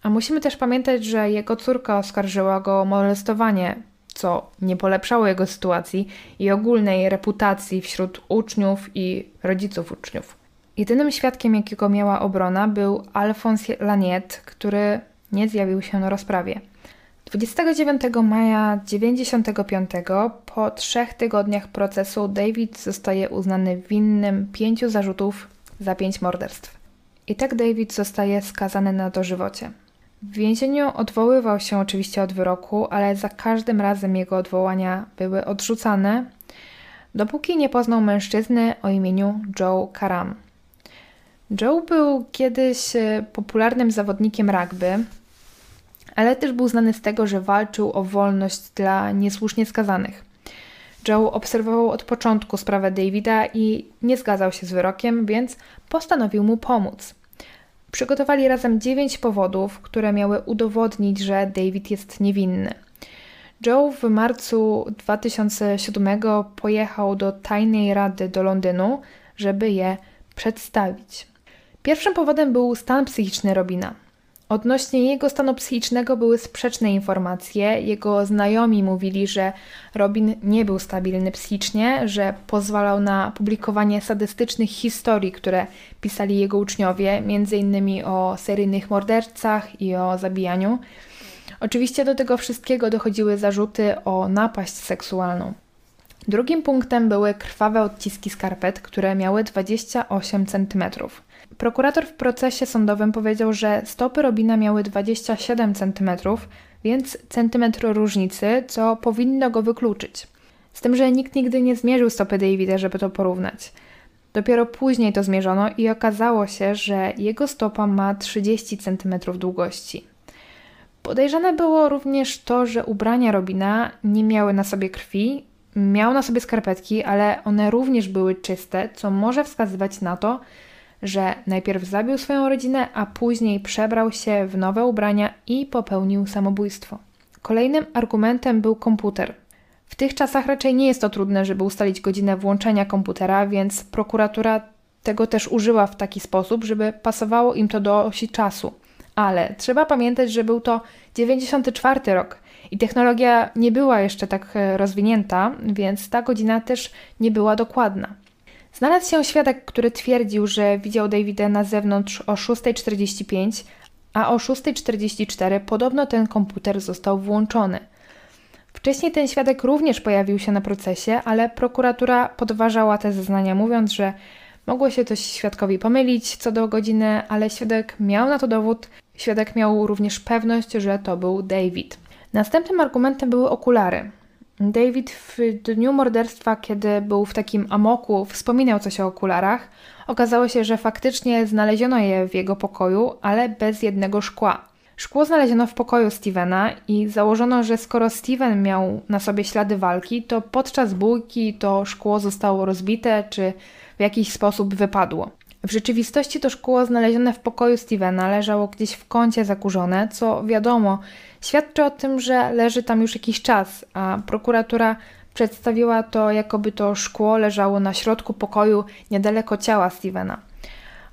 A 0.03 0.11
musimy 0.11 0.41
też 0.41 0.57
pamiętać, 0.57 1.05
że 1.05 1.31
jego 1.31 1.57
córka 1.57 1.99
oskarżyła 1.99 2.61
go 2.61 2.81
o 2.81 2.85
molestowanie, 2.85 3.77
co 4.21 4.51
nie 4.63 4.77
polepszało 4.77 5.27
jego 5.27 5.47
sytuacji 5.47 6.09
i 6.39 6.51
ogólnej 6.51 7.09
reputacji 7.09 7.81
wśród 7.81 8.23
uczniów 8.29 8.91
i 8.95 9.29
rodziców 9.43 9.93
uczniów. 9.93 10.37
Jedynym 10.77 11.11
świadkiem, 11.11 11.55
jakiego 11.55 11.89
miała 11.89 12.21
obrona, 12.21 12.69
był 12.69 13.03
Alphonse 13.13 13.77
Laniet, 13.81 14.43
który 14.45 15.01
nie 15.33 15.49
zjawił 15.49 15.83
się 15.83 16.01
na 16.01 16.11
rozprawie. 16.11 16.61
29 17.25 18.03
maja 18.23 18.81
1995, 18.85 19.91
po 20.55 20.71
trzech 20.71 21.15
tygodniach 21.15 21.69
procesu, 21.69 22.29
David 22.29 22.79
zostaje 22.79 23.29
uznany 23.29 23.77
winnym 23.77 24.49
pięciu 24.53 24.91
zarzutów 24.91 25.49
za 25.81 25.95
pięć 25.95 26.23
morderstw. 26.23 26.79
I 27.27 27.35
tak 27.37 27.55
David 27.55 27.93
zostaje 27.95 28.43
skazany 28.43 28.93
na 28.93 29.11
dożywocie. 29.11 29.71
W 30.23 30.33
więzieniu 30.33 30.91
odwoływał 30.95 31.61
się 31.61 31.79
oczywiście 31.79 32.23
od 32.23 32.33
wyroku, 32.33 32.87
ale 32.91 33.17
za 33.17 33.29
każdym 33.29 33.81
razem 33.81 34.17
jego 34.17 34.37
odwołania 34.37 35.07
były 35.19 35.45
odrzucane, 35.45 36.25
dopóki 37.15 37.57
nie 37.57 37.69
poznał 37.69 38.01
mężczyzny 38.01 38.75
o 38.83 38.89
imieniu 38.89 39.41
Joe 39.61 39.89
Karam. 39.93 40.35
Joe 41.61 41.81
był 41.81 42.25
kiedyś 42.33 42.97
e, 42.97 43.25
popularnym 43.33 43.91
zawodnikiem 43.91 44.51
rugby, 44.51 45.05
ale 46.17 46.37
też 46.37 46.53
był 46.53 46.69
znany 46.69 46.93
z 46.93 47.01
tego, 47.01 47.27
że 47.27 47.41
walczył 47.41 47.93
o 47.93 48.05
wolność 48.05 48.71
dla 48.75 49.13
niesłusznie 49.13 49.67
skazanych. 49.67 50.25
Joe 51.09 51.33
obserwował 51.33 51.91
od 51.91 52.05
początku 52.05 52.57
sprawę 52.57 52.91
Davida 52.91 53.47
i 53.47 53.87
nie 54.03 54.17
zgadzał 54.17 54.53
się 54.53 54.67
z 54.67 54.73
wyrokiem, 54.73 55.27
więc 55.27 55.57
postanowił 55.89 56.45
mu 56.45 56.57
pomóc. 56.57 57.15
Przygotowali 57.93 58.49
razem 58.49 58.81
dziewięć 58.81 59.19
powodów, 59.19 59.81
które 59.81 60.13
miały 60.13 60.39
udowodnić, 60.39 61.19
że 61.19 61.51
David 61.55 61.91
jest 61.91 62.21
niewinny. 62.21 62.75
Joe 63.67 63.93
w 63.93 64.03
marcu 64.03 64.87
2007 64.99 66.21
pojechał 66.57 67.17
do 67.17 67.33
tajnej 67.33 67.95
rady 67.95 68.29
do 68.29 68.43
Londynu, 68.43 69.01
żeby 69.37 69.71
je 69.71 69.97
przedstawić. 70.35 71.27
Pierwszym 71.83 72.15
powodem 72.15 72.53
był 72.53 72.75
stan 72.75 73.05
psychiczny 73.05 73.55
Robina. 73.55 73.95
Odnośnie 74.51 75.11
jego 75.11 75.31
stanu 75.31 75.55
psychicznego 75.55 76.17
były 76.17 76.39
sprzeczne 76.39 76.93
informacje. 76.93 77.81
Jego 77.81 78.27
znajomi 78.27 78.83
mówili, 78.83 79.27
że 79.27 79.53
Robin 79.95 80.35
nie 80.43 80.65
był 80.65 80.79
stabilny 80.79 81.31
psychicznie, 81.31 82.09
że 82.09 82.35
pozwalał 82.47 83.01
na 83.01 83.33
publikowanie 83.37 84.01
sadystycznych 84.01 84.71
historii, 84.71 85.33
które 85.33 85.67
pisali 86.01 86.39
jego 86.39 86.59
uczniowie, 86.59 87.13
m.in. 87.13 88.05
o 88.05 88.37
seryjnych 88.37 88.91
mordercach 88.91 89.81
i 89.81 89.97
o 89.97 90.19
zabijaniu. 90.19 90.79
Oczywiście 91.61 92.05
do 92.05 92.15
tego 92.15 92.37
wszystkiego 92.37 92.91
dochodziły 92.91 93.39
zarzuty 93.39 94.05
o 94.05 94.29
napaść 94.29 94.73
seksualną. 94.73 95.53
Drugim 96.29 96.63
punktem 96.63 97.09
były 97.09 97.35
krwawe 97.35 97.83
odciski 97.83 98.31
skarpet, 98.31 98.81
które 98.81 99.15
miały 99.15 99.45
28 99.45 100.47
centymetrów. 100.47 101.23
Prokurator 101.59 102.07
w 102.07 102.13
procesie 102.13 102.67
sądowym 102.67 103.13
powiedział, 103.13 103.53
że 103.53 103.83
stopy 103.85 104.23
Robina 104.23 104.57
miały 104.57 104.83
27 104.83 105.75
cm, 105.75 106.11
więc 106.85 107.19
centymetr 107.29 107.87
różnicy, 107.87 108.65
co 108.69 108.97
powinno 108.97 109.51
go 109.51 109.63
wykluczyć. 109.63 110.27
Z 110.73 110.81
tym, 110.81 110.97
że 110.97 111.13
nikt 111.13 111.35
nigdy 111.35 111.63
nie 111.63 111.77
zmierzył 111.77 112.11
stopy 112.11 112.39
Davida, 112.39 112.79
żeby 112.79 112.99
to 112.99 113.11
porównać. 113.11 113.73
Dopiero 114.33 114.67
później 114.67 115.13
to 115.13 115.23
zmierzono 115.23 115.71
i 115.79 115.89
okazało 115.89 116.47
się, 116.47 116.75
że 116.75 117.13
jego 117.19 117.49
stopa 117.49 117.87
ma 117.87 118.15
30 118.15 118.79
cm 118.79 119.19
długości. 119.35 120.05
Podejrzane 121.03 121.53
było 121.53 121.89
również 121.89 122.39
to, 122.39 122.67
że 122.67 122.85
ubrania 122.85 123.33
Robina 123.33 123.91
nie 124.05 124.25
miały 124.25 124.53
na 124.53 124.65
sobie 124.65 124.91
krwi, 124.91 125.45
miał 125.77 126.15
na 126.15 126.23
sobie 126.23 126.41
skarpetki, 126.41 127.05
ale 127.05 127.45
one 127.45 127.71
również 127.71 128.09
były 128.09 128.35
czyste, 128.35 128.89
co 128.95 129.11
może 129.11 129.45
wskazywać 129.45 130.01
na 130.01 130.17
to, 130.17 130.41
że 131.03 131.35
najpierw 131.47 131.85
zabił 131.85 132.19
swoją 132.19 132.49
rodzinę, 132.49 132.89
a 132.95 133.07
później 133.07 133.61
przebrał 133.61 134.13
się 134.13 134.47
w 134.47 134.57
nowe 134.57 134.85
ubrania 134.85 135.35
i 135.47 135.67
popełnił 135.67 136.27
samobójstwo. 136.27 136.99
Kolejnym 137.43 137.87
argumentem 137.95 138.61
był 138.61 138.77
komputer. 138.77 139.35
W 139.91 139.97
tych 139.97 140.15
czasach 140.15 140.47
raczej 140.47 140.75
nie 140.75 140.87
jest 140.87 141.01
to 141.01 141.11
trudne, 141.11 141.45
żeby 141.45 141.65
ustalić 141.65 142.01
godzinę 142.01 142.37
włączenia 142.37 142.85
komputera, 142.85 143.47
więc 143.47 143.85
prokuratura 143.85 144.61
tego 145.03 145.27
też 145.27 145.49
użyła 145.49 145.87
w 145.87 145.97
taki 145.97 146.21
sposób, 146.21 146.65
żeby 146.65 146.93
pasowało 147.03 147.55
im 147.55 147.69
to 147.69 147.81
do 147.81 148.05
osi 148.05 148.29
czasu. 148.29 148.73
Ale 149.15 149.55
trzeba 149.59 149.87
pamiętać, 149.87 150.33
że 150.33 150.45
był 150.45 150.61
to 150.61 150.81
94 151.15 152.15
rok 152.15 152.39
i 152.71 152.79
technologia 152.79 153.51
nie 153.57 153.73
była 153.73 154.01
jeszcze 154.01 154.27
tak 154.27 154.47
e, 154.55 154.77
rozwinięta, 154.77 155.53
więc 155.63 156.11
ta 156.11 156.23
godzina 156.23 156.61
też 156.61 156.93
nie 157.21 157.31
była 157.31 157.57
dokładna. 157.57 158.09
Znalazł 158.73 159.11
się 159.11 159.25
świadek, 159.25 159.65
który 159.65 159.91
twierdził, 159.91 160.47
że 160.47 160.79
widział 160.79 161.09
Davida 161.09 161.49
na 161.49 161.65
zewnątrz 161.65 162.21
o 162.21 162.35
6.45, 162.35 163.65
a 164.13 164.33
o 164.33 164.37
6.44 164.37 165.61
podobno 165.61 166.07
ten 166.07 166.27
komputer 166.27 166.81
został 166.81 167.19
włączony. 167.19 167.90
Wcześniej 168.81 169.13
ten 169.13 169.29
świadek 169.29 169.65
również 169.65 170.01
pojawił 170.01 170.39
się 170.39 170.53
na 170.53 170.61
procesie, 170.61 171.21
ale 171.25 171.51
prokuratura 171.51 172.29
podważała 172.29 172.99
te 172.99 173.13
zeznania, 173.13 173.55
mówiąc, 173.55 173.93
że 173.93 174.13
mogło 174.67 174.91
się 174.91 175.05
coś 175.05 175.21
świadkowi 175.21 175.79
pomylić 175.79 176.37
co 176.37 176.53
do 176.53 176.69
godziny, 176.69 177.29
ale 177.29 177.51
świadek 177.51 177.97
miał 178.01 178.29
na 178.29 178.39
to 178.39 178.49
dowód. 178.49 178.89
Świadek 179.15 179.57
miał 179.57 179.87
również 179.87 180.21
pewność, 180.21 180.73
że 180.73 180.99
to 180.99 181.17
był 181.17 181.43
David. 181.43 181.99
Następnym 182.33 182.81
argumentem 182.81 183.31
były 183.31 183.51
okulary. 183.51 184.11
David 184.61 185.11
w 185.11 185.39
dniu 185.63 185.93
morderstwa, 185.93 186.57
kiedy 186.57 187.01
był 187.01 187.25
w 187.25 187.35
takim 187.35 187.67
amoku, 187.71 188.25
wspominał 188.25 188.79
coś 188.79 189.01
o 189.01 189.07
okularach. 189.07 189.69
Okazało 190.07 190.49
się, 190.49 190.65
że 190.65 190.77
faktycznie 190.77 191.47
znaleziono 191.47 191.99
je 191.99 192.29
w 192.29 192.35
jego 192.35 192.57
pokoju, 192.57 193.15
ale 193.23 193.49
bez 193.49 193.83
jednego 193.83 194.21
szkła. 194.21 194.70
Szkło 195.01 195.25
znaleziono 195.25 195.67
w 195.67 195.75
pokoju 195.75 196.11
Stevena 196.11 196.71
i 196.89 197.09
założono, 197.09 197.63
że 197.63 197.77
skoro 197.77 198.11
Steven 198.11 198.63
miał 198.63 199.01
na 199.09 199.21
sobie 199.21 199.45
ślady 199.45 199.77
walki, 199.77 200.23
to 200.23 200.41
podczas 200.41 200.95
bójki 200.95 201.55
to 201.55 201.85
szkło 201.85 202.21
zostało 202.21 202.65
rozbite 202.65 203.25
czy 203.31 203.53
w 203.99 204.01
jakiś 204.01 204.33
sposób 204.33 204.75
wypadło. 204.75 205.31
W 205.67 205.73
rzeczywistości 205.73 206.41
to 206.41 206.51
szkło 206.51 206.87
znalezione 206.87 207.33
w 207.33 207.39
pokoju 207.39 207.77
Stevena 207.77 208.29
leżało 208.29 208.67
gdzieś 208.67 208.93
w 208.93 209.09
kącie 209.09 209.45
zakurzone, 209.45 210.09
co 210.09 210.45
wiadomo, 210.45 210.99
świadczy 211.41 211.85
o 211.85 211.91
tym, 211.91 212.21
że 212.21 212.53
leży 212.53 212.83
tam 212.83 213.03
już 213.03 213.15
jakiś 213.15 213.43
czas, 213.43 213.85
a 213.95 214.19
prokuratura 214.27 214.97
przedstawiła 215.35 216.03
to, 216.03 216.31
jakoby 216.31 216.73
to 216.73 216.95
szkło 216.95 217.39
leżało 217.39 217.81
na 217.81 217.95
środku 217.95 218.33
pokoju 218.33 218.85
niedaleko 219.11 219.57
ciała 219.57 219.91
Stevena. 219.91 220.50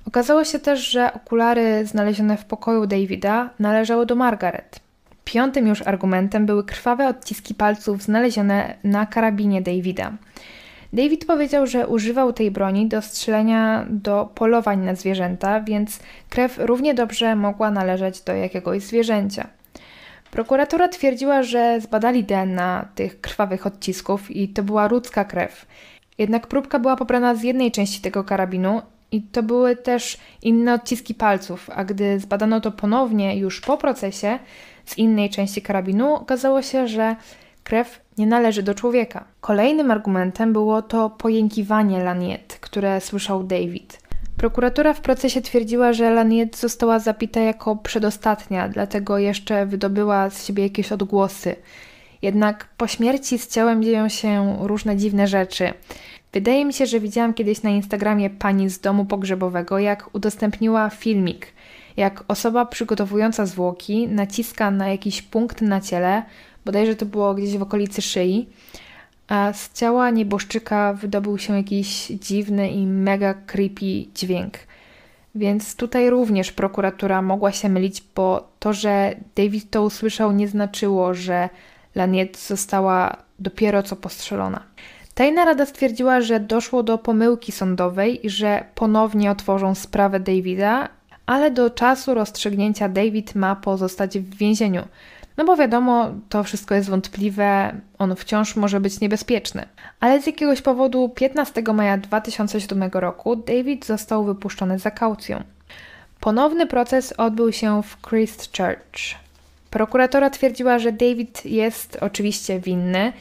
Okazało 0.08 0.44
się 0.44 0.58
też, 0.58 0.90
że 0.90 1.12
okulary 1.12 1.86
znalezione 1.86 2.36
w 2.36 2.44
pokoju 2.44 2.86
Davida 2.86 3.50
należały 3.58 4.06
do 4.06 4.14
Margaret. 4.14 4.80
Piątym 5.24 5.66
już 5.66 5.86
argumentem 5.86 6.46
były 6.46 6.64
krwawe 6.64 7.08
odciski 7.08 7.54
palców 7.54 8.02
znalezione 8.02 8.74
na 8.84 9.06
karabinie 9.06 9.62
Davida. 9.62 10.12
David 10.92 11.24
powiedział, 11.24 11.66
że 11.66 11.88
używał 11.88 12.32
tej 12.32 12.50
broni 12.50 12.86
do 12.86 13.02
strzelania 13.02 13.86
do 13.90 14.30
polowań 14.34 14.84
na 14.84 14.94
zwierzęta, 14.94 15.60
więc 15.60 16.00
krew 16.30 16.58
równie 16.58 16.94
dobrze 16.94 17.36
mogła 17.36 17.70
należeć 17.70 18.20
do 18.20 18.32
jakiegoś 18.32 18.82
zwierzęcia. 18.82 19.46
Prokuratura 20.30 20.88
twierdziła, 20.88 21.42
że 21.42 21.80
zbadali 21.80 22.24
DNA 22.24 22.88
tych 22.94 23.20
krwawych 23.20 23.66
odcisków 23.66 24.30
i 24.30 24.48
to 24.48 24.62
była 24.62 24.88
ludzka 24.88 25.24
krew. 25.24 25.66
Jednak 26.18 26.46
próbka 26.46 26.78
była 26.78 26.96
pobrana 26.96 27.34
z 27.34 27.42
jednej 27.42 27.72
części 27.72 28.00
tego 28.00 28.24
karabinu 28.24 28.82
i 29.12 29.22
to 29.22 29.42
były 29.42 29.76
też 29.76 30.18
inne 30.42 30.74
odciski 30.74 31.14
palców, 31.14 31.70
a 31.74 31.84
gdy 31.84 32.20
zbadano 32.20 32.60
to 32.60 32.72
ponownie 32.72 33.38
już 33.38 33.60
po 33.60 33.76
procesie 33.76 34.38
z 34.84 34.98
innej 34.98 35.30
części 35.30 35.62
karabinu, 35.62 36.14
okazało 36.14 36.62
się, 36.62 36.88
że 36.88 37.16
krew 37.64 38.00
nie 38.18 38.26
należy 38.26 38.62
do 38.62 38.74
człowieka. 38.74 39.24
Kolejnym 39.40 39.90
argumentem 39.90 40.52
było 40.52 40.82
to 40.82 41.10
pojękiwanie 41.10 42.04
Laniet, 42.04 42.58
które 42.60 43.00
słyszał 43.00 43.44
David. 43.44 43.98
Prokuratura 44.36 44.94
w 44.94 45.00
procesie 45.00 45.42
twierdziła, 45.42 45.92
że 45.92 46.10
Laniet 46.10 46.56
została 46.56 46.98
zapita 46.98 47.40
jako 47.40 47.76
przedostatnia, 47.76 48.68
dlatego 48.68 49.18
jeszcze 49.18 49.66
wydobyła 49.66 50.30
z 50.30 50.46
siebie 50.46 50.62
jakieś 50.62 50.92
odgłosy. 50.92 51.56
Jednak 52.22 52.68
po 52.76 52.86
śmierci 52.86 53.38
z 53.38 53.48
ciałem 53.48 53.82
dzieją 53.82 54.08
się 54.08 54.56
różne 54.60 54.96
dziwne 54.96 55.26
rzeczy. 55.26 55.72
Wydaje 56.32 56.64
mi 56.64 56.72
się, 56.72 56.86
że 56.86 57.00
widziałam 57.00 57.34
kiedyś 57.34 57.62
na 57.62 57.70
Instagramie 57.70 58.30
pani 58.30 58.70
z 58.70 58.80
domu 58.80 59.04
pogrzebowego, 59.04 59.78
jak 59.78 60.14
udostępniła 60.14 60.90
filmik, 60.90 61.46
jak 61.96 62.24
osoba 62.28 62.66
przygotowująca 62.66 63.46
zwłoki 63.46 64.08
naciska 64.08 64.70
na 64.70 64.88
jakiś 64.88 65.22
punkt 65.22 65.62
na 65.62 65.80
ciele, 65.80 66.22
bodajże 66.64 66.96
to 66.96 67.06
było 67.06 67.34
gdzieś 67.34 67.58
w 67.58 67.62
okolicy 67.62 68.02
szyi, 68.02 68.48
a 69.28 69.52
z 69.52 69.72
ciała 69.72 70.10
nieboszczyka 70.10 70.92
wydobył 70.92 71.38
się 71.38 71.56
jakiś 71.56 72.06
dziwny 72.06 72.70
i 72.70 72.86
mega 72.86 73.34
creepy 73.34 74.04
dźwięk. 74.14 74.58
Więc 75.34 75.76
tutaj 75.76 76.10
również 76.10 76.52
prokuratura 76.52 77.22
mogła 77.22 77.52
się 77.52 77.68
mylić, 77.68 78.02
bo 78.14 78.48
to, 78.58 78.72
że 78.72 79.14
David 79.36 79.70
to 79.70 79.82
usłyszał, 79.82 80.32
nie 80.32 80.48
znaczyło, 80.48 81.14
że 81.14 81.48
Laniet 81.94 82.38
została 82.38 83.16
dopiero 83.38 83.82
co 83.82 83.96
postrzelona. 83.96 84.62
Tajna 85.18 85.44
Rada 85.44 85.66
stwierdziła, 85.66 86.20
że 86.20 86.40
doszło 86.40 86.82
do 86.82 86.98
pomyłki 86.98 87.52
sądowej 87.52 88.26
i 88.26 88.30
że 88.30 88.64
ponownie 88.74 89.30
otworzą 89.30 89.74
sprawę 89.74 90.20
Davida, 90.20 90.88
ale 91.26 91.50
do 91.50 91.70
czasu 91.70 92.14
rozstrzygnięcia 92.14 92.88
David 92.88 93.34
ma 93.34 93.56
pozostać 93.56 94.18
w 94.18 94.36
więzieniu. 94.36 94.82
No 95.36 95.44
bo 95.44 95.56
wiadomo, 95.56 96.10
to 96.28 96.44
wszystko 96.44 96.74
jest 96.74 96.90
wątpliwe, 96.90 97.72
on 97.98 98.16
wciąż 98.16 98.56
może 98.56 98.80
być 98.80 99.00
niebezpieczny. 99.00 99.66
Ale 100.00 100.22
z 100.22 100.26
jakiegoś 100.26 100.62
powodu 100.62 101.08
15 101.08 101.62
maja 101.74 101.98
2007 101.98 102.90
roku 102.92 103.36
David 103.36 103.86
został 103.86 104.24
wypuszczony 104.24 104.78
za 104.78 104.90
kaucją. 104.90 105.42
Ponowny 106.20 106.66
proces 106.66 107.14
odbył 107.16 107.52
się 107.52 107.82
w 107.82 108.08
Christchurch. 108.08 109.18
Prokuratora 109.70 110.30
twierdziła, 110.30 110.78
że 110.78 110.92
David 110.92 111.46
jest 111.46 111.98
oczywiście 112.00 112.60
winny, 112.60 113.12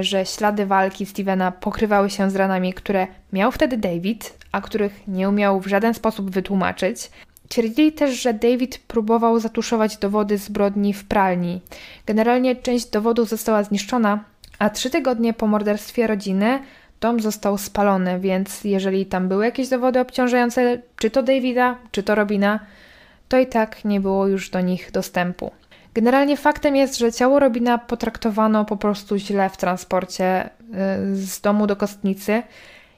że 0.00 0.26
ślady 0.26 0.66
walki 0.66 1.06
Stevena 1.06 1.52
pokrywały 1.52 2.10
się 2.10 2.30
z 2.30 2.36
ranami, 2.36 2.72
które 2.74 3.06
miał 3.32 3.52
wtedy 3.52 3.76
David, 3.76 4.38
a 4.52 4.60
których 4.60 5.08
nie 5.08 5.28
umiał 5.28 5.60
w 5.60 5.66
żaden 5.66 5.94
sposób 5.94 6.30
wytłumaczyć. 6.30 7.10
Twierdzili 7.48 7.92
też, 7.92 8.22
że 8.22 8.34
David 8.34 8.78
próbował 8.78 9.40
zatuszować 9.40 9.96
dowody 9.96 10.38
zbrodni 10.38 10.94
w 10.94 11.04
pralni. 11.04 11.60
Generalnie 12.06 12.56
część 12.56 12.86
dowodów 12.86 13.28
została 13.28 13.62
zniszczona, 13.62 14.24
a 14.58 14.70
trzy 14.70 14.90
tygodnie 14.90 15.32
po 15.32 15.46
morderstwie 15.46 16.06
rodziny 16.06 16.62
dom 17.00 17.20
został 17.20 17.58
spalony, 17.58 18.20
więc 18.20 18.64
jeżeli 18.64 19.06
tam 19.06 19.28
były 19.28 19.44
jakieś 19.44 19.68
dowody 19.68 20.00
obciążające, 20.00 20.78
czy 20.96 21.10
to 21.10 21.22
Davida, 21.22 21.76
czy 21.90 22.02
to 22.02 22.14
Robina, 22.14 22.60
to 23.28 23.38
i 23.38 23.46
tak 23.46 23.84
nie 23.84 24.00
było 24.00 24.26
już 24.26 24.50
do 24.50 24.60
nich 24.60 24.90
dostępu. 24.90 25.50
Generalnie 25.94 26.36
faktem 26.36 26.76
jest, 26.76 26.98
że 26.98 27.12
ciało 27.12 27.38
Robina 27.38 27.78
potraktowano 27.78 28.64
po 28.64 28.76
prostu 28.76 29.16
źle 29.16 29.50
w 29.50 29.56
transporcie 29.56 30.46
y, 30.46 31.16
z 31.16 31.40
domu 31.40 31.66
do 31.66 31.76
kostnicy. 31.76 32.42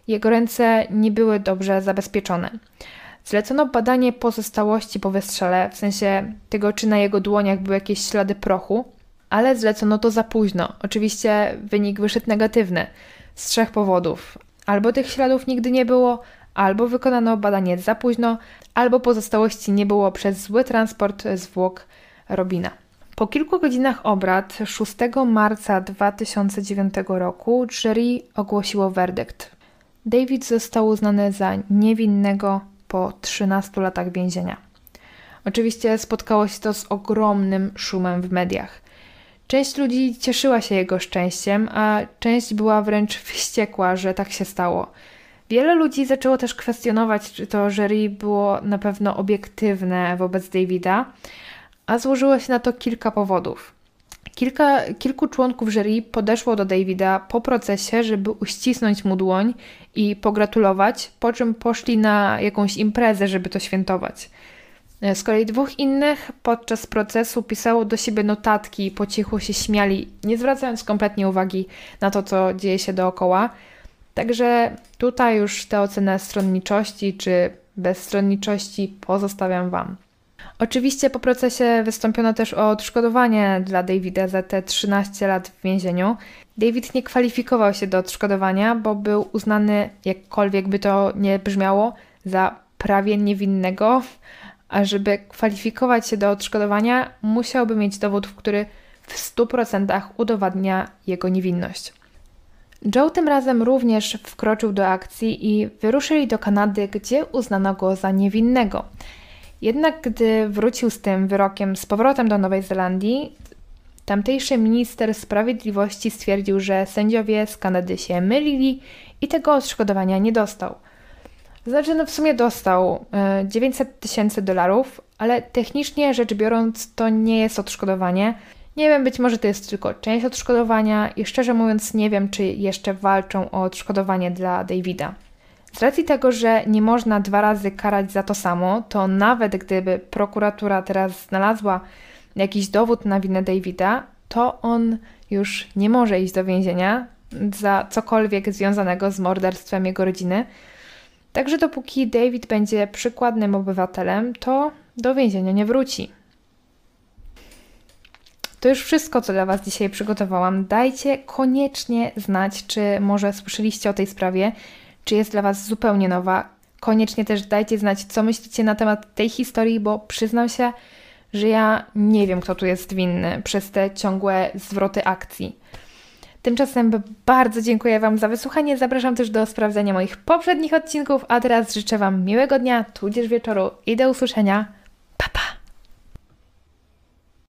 Jego 0.06 0.30
ręce 0.30 0.86
nie 0.90 1.10
były 1.10 1.40
dobrze 1.40 1.82
zabezpieczone. 1.82 2.50
Zlecono 3.24 3.66
badanie 3.66 4.12
pozostałości 4.12 5.00
po 5.00 5.10
wystrzele, 5.10 5.70
w 5.72 5.76
sensie 5.76 6.32
tego, 6.48 6.72
czy 6.72 6.86
na 6.86 6.98
jego 6.98 7.20
dłoniach 7.20 7.60
były 7.60 7.74
jakieś 7.74 8.08
ślady 8.08 8.34
prochu, 8.34 8.84
ale 9.30 9.56
zlecono 9.56 9.98
to 9.98 10.10
za 10.10 10.24
późno. 10.24 10.72
Oczywiście 10.82 11.58
wynik 11.64 12.00
wyszedł 12.00 12.26
negatywny 12.28 12.86
z 13.34 13.46
trzech 13.46 13.70
powodów. 13.70 14.38
Albo 14.66 14.92
tych 14.92 15.10
śladów 15.10 15.46
nigdy 15.46 15.70
nie 15.70 15.84
było, 15.84 16.22
albo 16.54 16.88
wykonano 16.88 17.36
badanie 17.36 17.78
za 17.78 17.94
późno, 17.94 18.38
albo 18.74 19.00
pozostałości 19.00 19.72
nie 19.72 19.86
było 19.86 20.12
przez 20.12 20.40
zły 20.40 20.64
transport 20.64 21.24
zwłok 21.34 21.86
Robina. 22.28 22.83
Po 23.16 23.26
kilku 23.26 23.60
godzinach 23.60 24.06
obrad 24.06 24.58
6 24.64 24.96
marca 25.26 25.80
2009 25.80 26.94
roku 27.08 27.66
jury 27.66 28.20
ogłosiło 28.34 28.90
werdykt. 28.90 29.50
David 30.06 30.44
został 30.44 30.86
uznany 30.86 31.32
za 31.32 31.52
niewinnego 31.70 32.60
po 32.88 33.12
13 33.20 33.80
latach 33.80 34.12
więzienia. 34.12 34.56
Oczywiście 35.44 35.98
spotkało 35.98 36.48
się 36.48 36.60
to 36.60 36.74
z 36.74 36.86
ogromnym 36.88 37.72
szumem 37.76 38.22
w 38.22 38.32
mediach. 38.32 38.80
Część 39.46 39.76
ludzi 39.76 40.16
cieszyła 40.18 40.60
się 40.60 40.74
jego 40.74 40.98
szczęściem, 40.98 41.68
a 41.72 42.00
część 42.20 42.54
była 42.54 42.82
wręcz 42.82 43.18
wściekła, 43.26 43.96
że 43.96 44.14
tak 44.14 44.32
się 44.32 44.44
stało. 44.44 44.92
Wiele 45.50 45.74
ludzi 45.74 46.06
zaczęło 46.06 46.38
też 46.38 46.54
kwestionować, 46.54 47.32
czy 47.32 47.46
to 47.46 47.70
jury 47.70 48.10
było 48.10 48.60
na 48.60 48.78
pewno 48.78 49.16
obiektywne 49.16 50.16
wobec 50.16 50.48
Davida, 50.48 51.12
a 51.86 51.98
złożyło 51.98 52.38
się 52.38 52.52
na 52.52 52.58
to 52.58 52.72
kilka 52.72 53.10
powodów. 53.10 53.74
Kilka, 54.34 54.80
kilku 54.98 55.28
członków 55.28 55.68
jury 55.68 56.02
podeszło 56.02 56.56
do 56.56 56.64
Davida 56.64 57.20
po 57.20 57.40
procesie, 57.40 58.02
żeby 58.02 58.30
uścisnąć 58.30 59.04
mu 59.04 59.16
dłoń 59.16 59.54
i 59.94 60.16
pogratulować, 60.16 61.10
po 61.20 61.32
czym 61.32 61.54
poszli 61.54 61.98
na 61.98 62.40
jakąś 62.40 62.76
imprezę, 62.76 63.28
żeby 63.28 63.50
to 63.50 63.58
świętować. 63.58 64.30
Z 65.14 65.22
kolei 65.22 65.46
dwóch 65.46 65.78
innych 65.78 66.30
podczas 66.42 66.86
procesu 66.86 67.42
pisało 67.42 67.84
do 67.84 67.96
siebie 67.96 68.22
notatki 68.22 68.86
i 68.86 68.90
po 68.90 69.06
cichu 69.06 69.40
się 69.40 69.54
śmiali, 69.54 70.08
nie 70.24 70.38
zwracając 70.38 70.84
kompletnie 70.84 71.28
uwagi 71.28 71.66
na 72.00 72.10
to, 72.10 72.22
co 72.22 72.54
dzieje 72.54 72.78
się 72.78 72.92
dookoła. 72.92 73.50
Także 74.14 74.76
tutaj 74.98 75.36
już 75.36 75.66
tę 75.66 75.80
ocenę 75.80 76.18
stronniczości 76.18 77.14
czy 77.14 77.50
bezstronniczości 77.76 78.94
pozostawiam 79.00 79.70
Wam. 79.70 79.96
Oczywiście 80.58 81.10
po 81.10 81.20
procesie 81.20 81.82
wystąpiono 81.84 82.34
też 82.34 82.54
o 82.54 82.70
odszkodowanie 82.70 83.62
dla 83.66 83.82
Davida 83.82 84.28
za 84.28 84.42
te 84.42 84.62
13 84.62 85.26
lat 85.26 85.48
w 85.48 85.62
więzieniu. 85.62 86.16
David 86.58 86.94
nie 86.94 87.02
kwalifikował 87.02 87.74
się 87.74 87.86
do 87.86 87.98
odszkodowania, 87.98 88.74
bo 88.74 88.94
był 88.94 89.28
uznany, 89.32 89.90
jakkolwiek 90.04 90.68
by 90.68 90.78
to 90.78 91.12
nie 91.16 91.38
brzmiało, 91.38 91.94
za 92.24 92.56
prawie 92.78 93.16
niewinnego, 93.16 94.02
a 94.68 94.84
żeby 94.84 95.18
kwalifikować 95.28 96.08
się 96.08 96.16
do 96.16 96.30
odszkodowania, 96.30 97.10
musiałby 97.22 97.76
mieć 97.76 97.98
dowód, 97.98 98.26
który 98.28 98.66
w 99.02 99.36
100% 99.36 100.00
udowadnia 100.16 100.90
jego 101.06 101.28
niewinność. 101.28 101.92
Joe 102.94 103.10
tym 103.10 103.28
razem 103.28 103.62
również 103.62 104.18
wkroczył 104.22 104.72
do 104.72 104.86
akcji 104.86 105.50
i 105.50 105.66
wyruszyli 105.66 106.26
do 106.26 106.38
Kanady, 106.38 106.88
gdzie 106.88 107.24
uznano 107.24 107.74
go 107.74 107.96
za 107.96 108.10
niewinnego. 108.10 108.84
Jednak 109.62 110.00
gdy 110.02 110.48
wrócił 110.48 110.90
z 110.90 111.00
tym 111.00 111.28
wyrokiem 111.28 111.76
z 111.76 111.86
powrotem 111.86 112.28
do 112.28 112.38
Nowej 112.38 112.62
Zelandii, 112.62 113.32
tamtejszy 114.04 114.58
minister 114.58 115.14
sprawiedliwości 115.14 116.10
stwierdził, 116.10 116.60
że 116.60 116.86
sędziowie 116.86 117.46
z 117.46 117.56
Kanady 117.56 117.98
się 117.98 118.20
mylili 118.20 118.80
i 119.20 119.28
tego 119.28 119.54
odszkodowania 119.54 120.18
nie 120.18 120.32
dostał. 120.32 120.74
Znaczy, 121.66 121.94
no 121.94 122.06
w 122.06 122.10
sumie 122.10 122.34
dostał 122.34 123.04
900 123.44 123.88
e, 123.88 123.92
tysięcy 123.92 124.42
dolarów, 124.42 125.00
ale 125.18 125.42
technicznie 125.42 126.14
rzecz 126.14 126.34
biorąc, 126.34 126.94
to 126.94 127.08
nie 127.08 127.40
jest 127.40 127.58
odszkodowanie. 127.58 128.34
Nie 128.76 128.88
wiem, 128.88 129.04
być 129.04 129.18
może 129.18 129.38
to 129.38 129.46
jest 129.46 129.70
tylko 129.70 129.94
część 129.94 130.26
odszkodowania 130.26 131.08
i 131.08 131.24
szczerze 131.24 131.54
mówiąc, 131.54 131.94
nie 131.94 132.10
wiem, 132.10 132.30
czy 132.30 132.44
jeszcze 132.44 132.94
walczą 132.94 133.50
o 133.50 133.62
odszkodowanie 133.62 134.30
dla 134.30 134.64
Davida. 134.64 135.14
Z 135.76 135.82
racji 135.82 136.04
tego, 136.04 136.32
że 136.32 136.66
nie 136.66 136.82
można 136.82 137.20
dwa 137.20 137.40
razy 137.40 137.70
karać 137.70 138.12
za 138.12 138.22
to 138.22 138.34
samo, 138.34 138.82
to 138.88 139.08
nawet 139.08 139.56
gdyby 139.56 139.98
prokuratura 139.98 140.82
teraz 140.82 141.26
znalazła 141.26 141.80
jakiś 142.36 142.68
dowód 142.68 143.04
na 143.04 143.20
winę 143.20 143.42
Davida, 143.42 144.02
to 144.28 144.60
on 144.60 144.98
już 145.30 145.68
nie 145.76 145.90
może 145.90 146.20
iść 146.20 146.34
do 146.34 146.44
więzienia 146.44 147.06
za 147.54 147.86
cokolwiek 147.90 148.52
związanego 148.52 149.10
z 149.10 149.20
morderstwem 149.20 149.86
jego 149.86 150.04
rodziny. 150.04 150.46
Także 151.32 151.58
dopóki 151.58 152.06
David 152.06 152.46
będzie 152.46 152.86
przykładnym 152.86 153.54
obywatelem, 153.54 154.32
to 154.34 154.70
do 154.96 155.14
więzienia 155.14 155.52
nie 155.52 155.64
wróci. 155.64 156.10
To 158.60 158.68
już 158.68 158.84
wszystko, 158.84 159.20
co 159.20 159.32
dla 159.32 159.46
Was 159.46 159.62
dzisiaj 159.62 159.90
przygotowałam. 159.90 160.66
Dajcie 160.66 161.18
koniecznie 161.18 162.12
znać, 162.16 162.66
czy 162.66 163.00
może 163.00 163.32
słyszeliście 163.32 163.90
o 163.90 163.94
tej 163.94 164.06
sprawie, 164.06 164.52
czy 165.04 165.14
jest 165.14 165.30
dla 165.30 165.42
Was 165.42 165.66
zupełnie 165.66 166.08
nowa. 166.08 166.48
Koniecznie 166.80 167.24
też 167.24 167.42
dajcie 167.42 167.78
znać, 167.78 168.04
co 168.04 168.22
myślicie 168.22 168.64
na 168.64 168.74
temat 168.74 169.14
tej 169.14 169.28
historii, 169.28 169.80
bo 169.80 169.98
przyznam 169.98 170.48
się, 170.48 170.72
że 171.32 171.48
ja 171.48 171.84
nie 171.94 172.26
wiem, 172.26 172.40
kto 172.40 172.54
tu 172.54 172.66
jest 172.66 172.94
winny 172.94 173.42
przez 173.44 173.70
te 173.70 173.90
ciągłe 173.90 174.50
zwroty 174.54 175.04
akcji. 175.04 175.58
Tymczasem 176.42 177.02
bardzo 177.26 177.62
dziękuję 177.62 178.00
Wam 178.00 178.18
za 178.18 178.28
wysłuchanie. 178.28 178.78
Zapraszam 178.78 179.16
też 179.16 179.30
do 179.30 179.46
sprawdzenia 179.46 179.92
moich 179.92 180.16
poprzednich 180.16 180.72
odcinków, 180.72 181.24
a 181.28 181.40
teraz 181.40 181.74
życzę 181.74 181.98
Wam 181.98 182.24
miłego 182.24 182.58
dnia, 182.58 182.84
tudzież 182.84 183.28
wieczoru 183.28 183.70
i 183.86 183.96
do 183.96 184.10
usłyszenia 184.10 184.72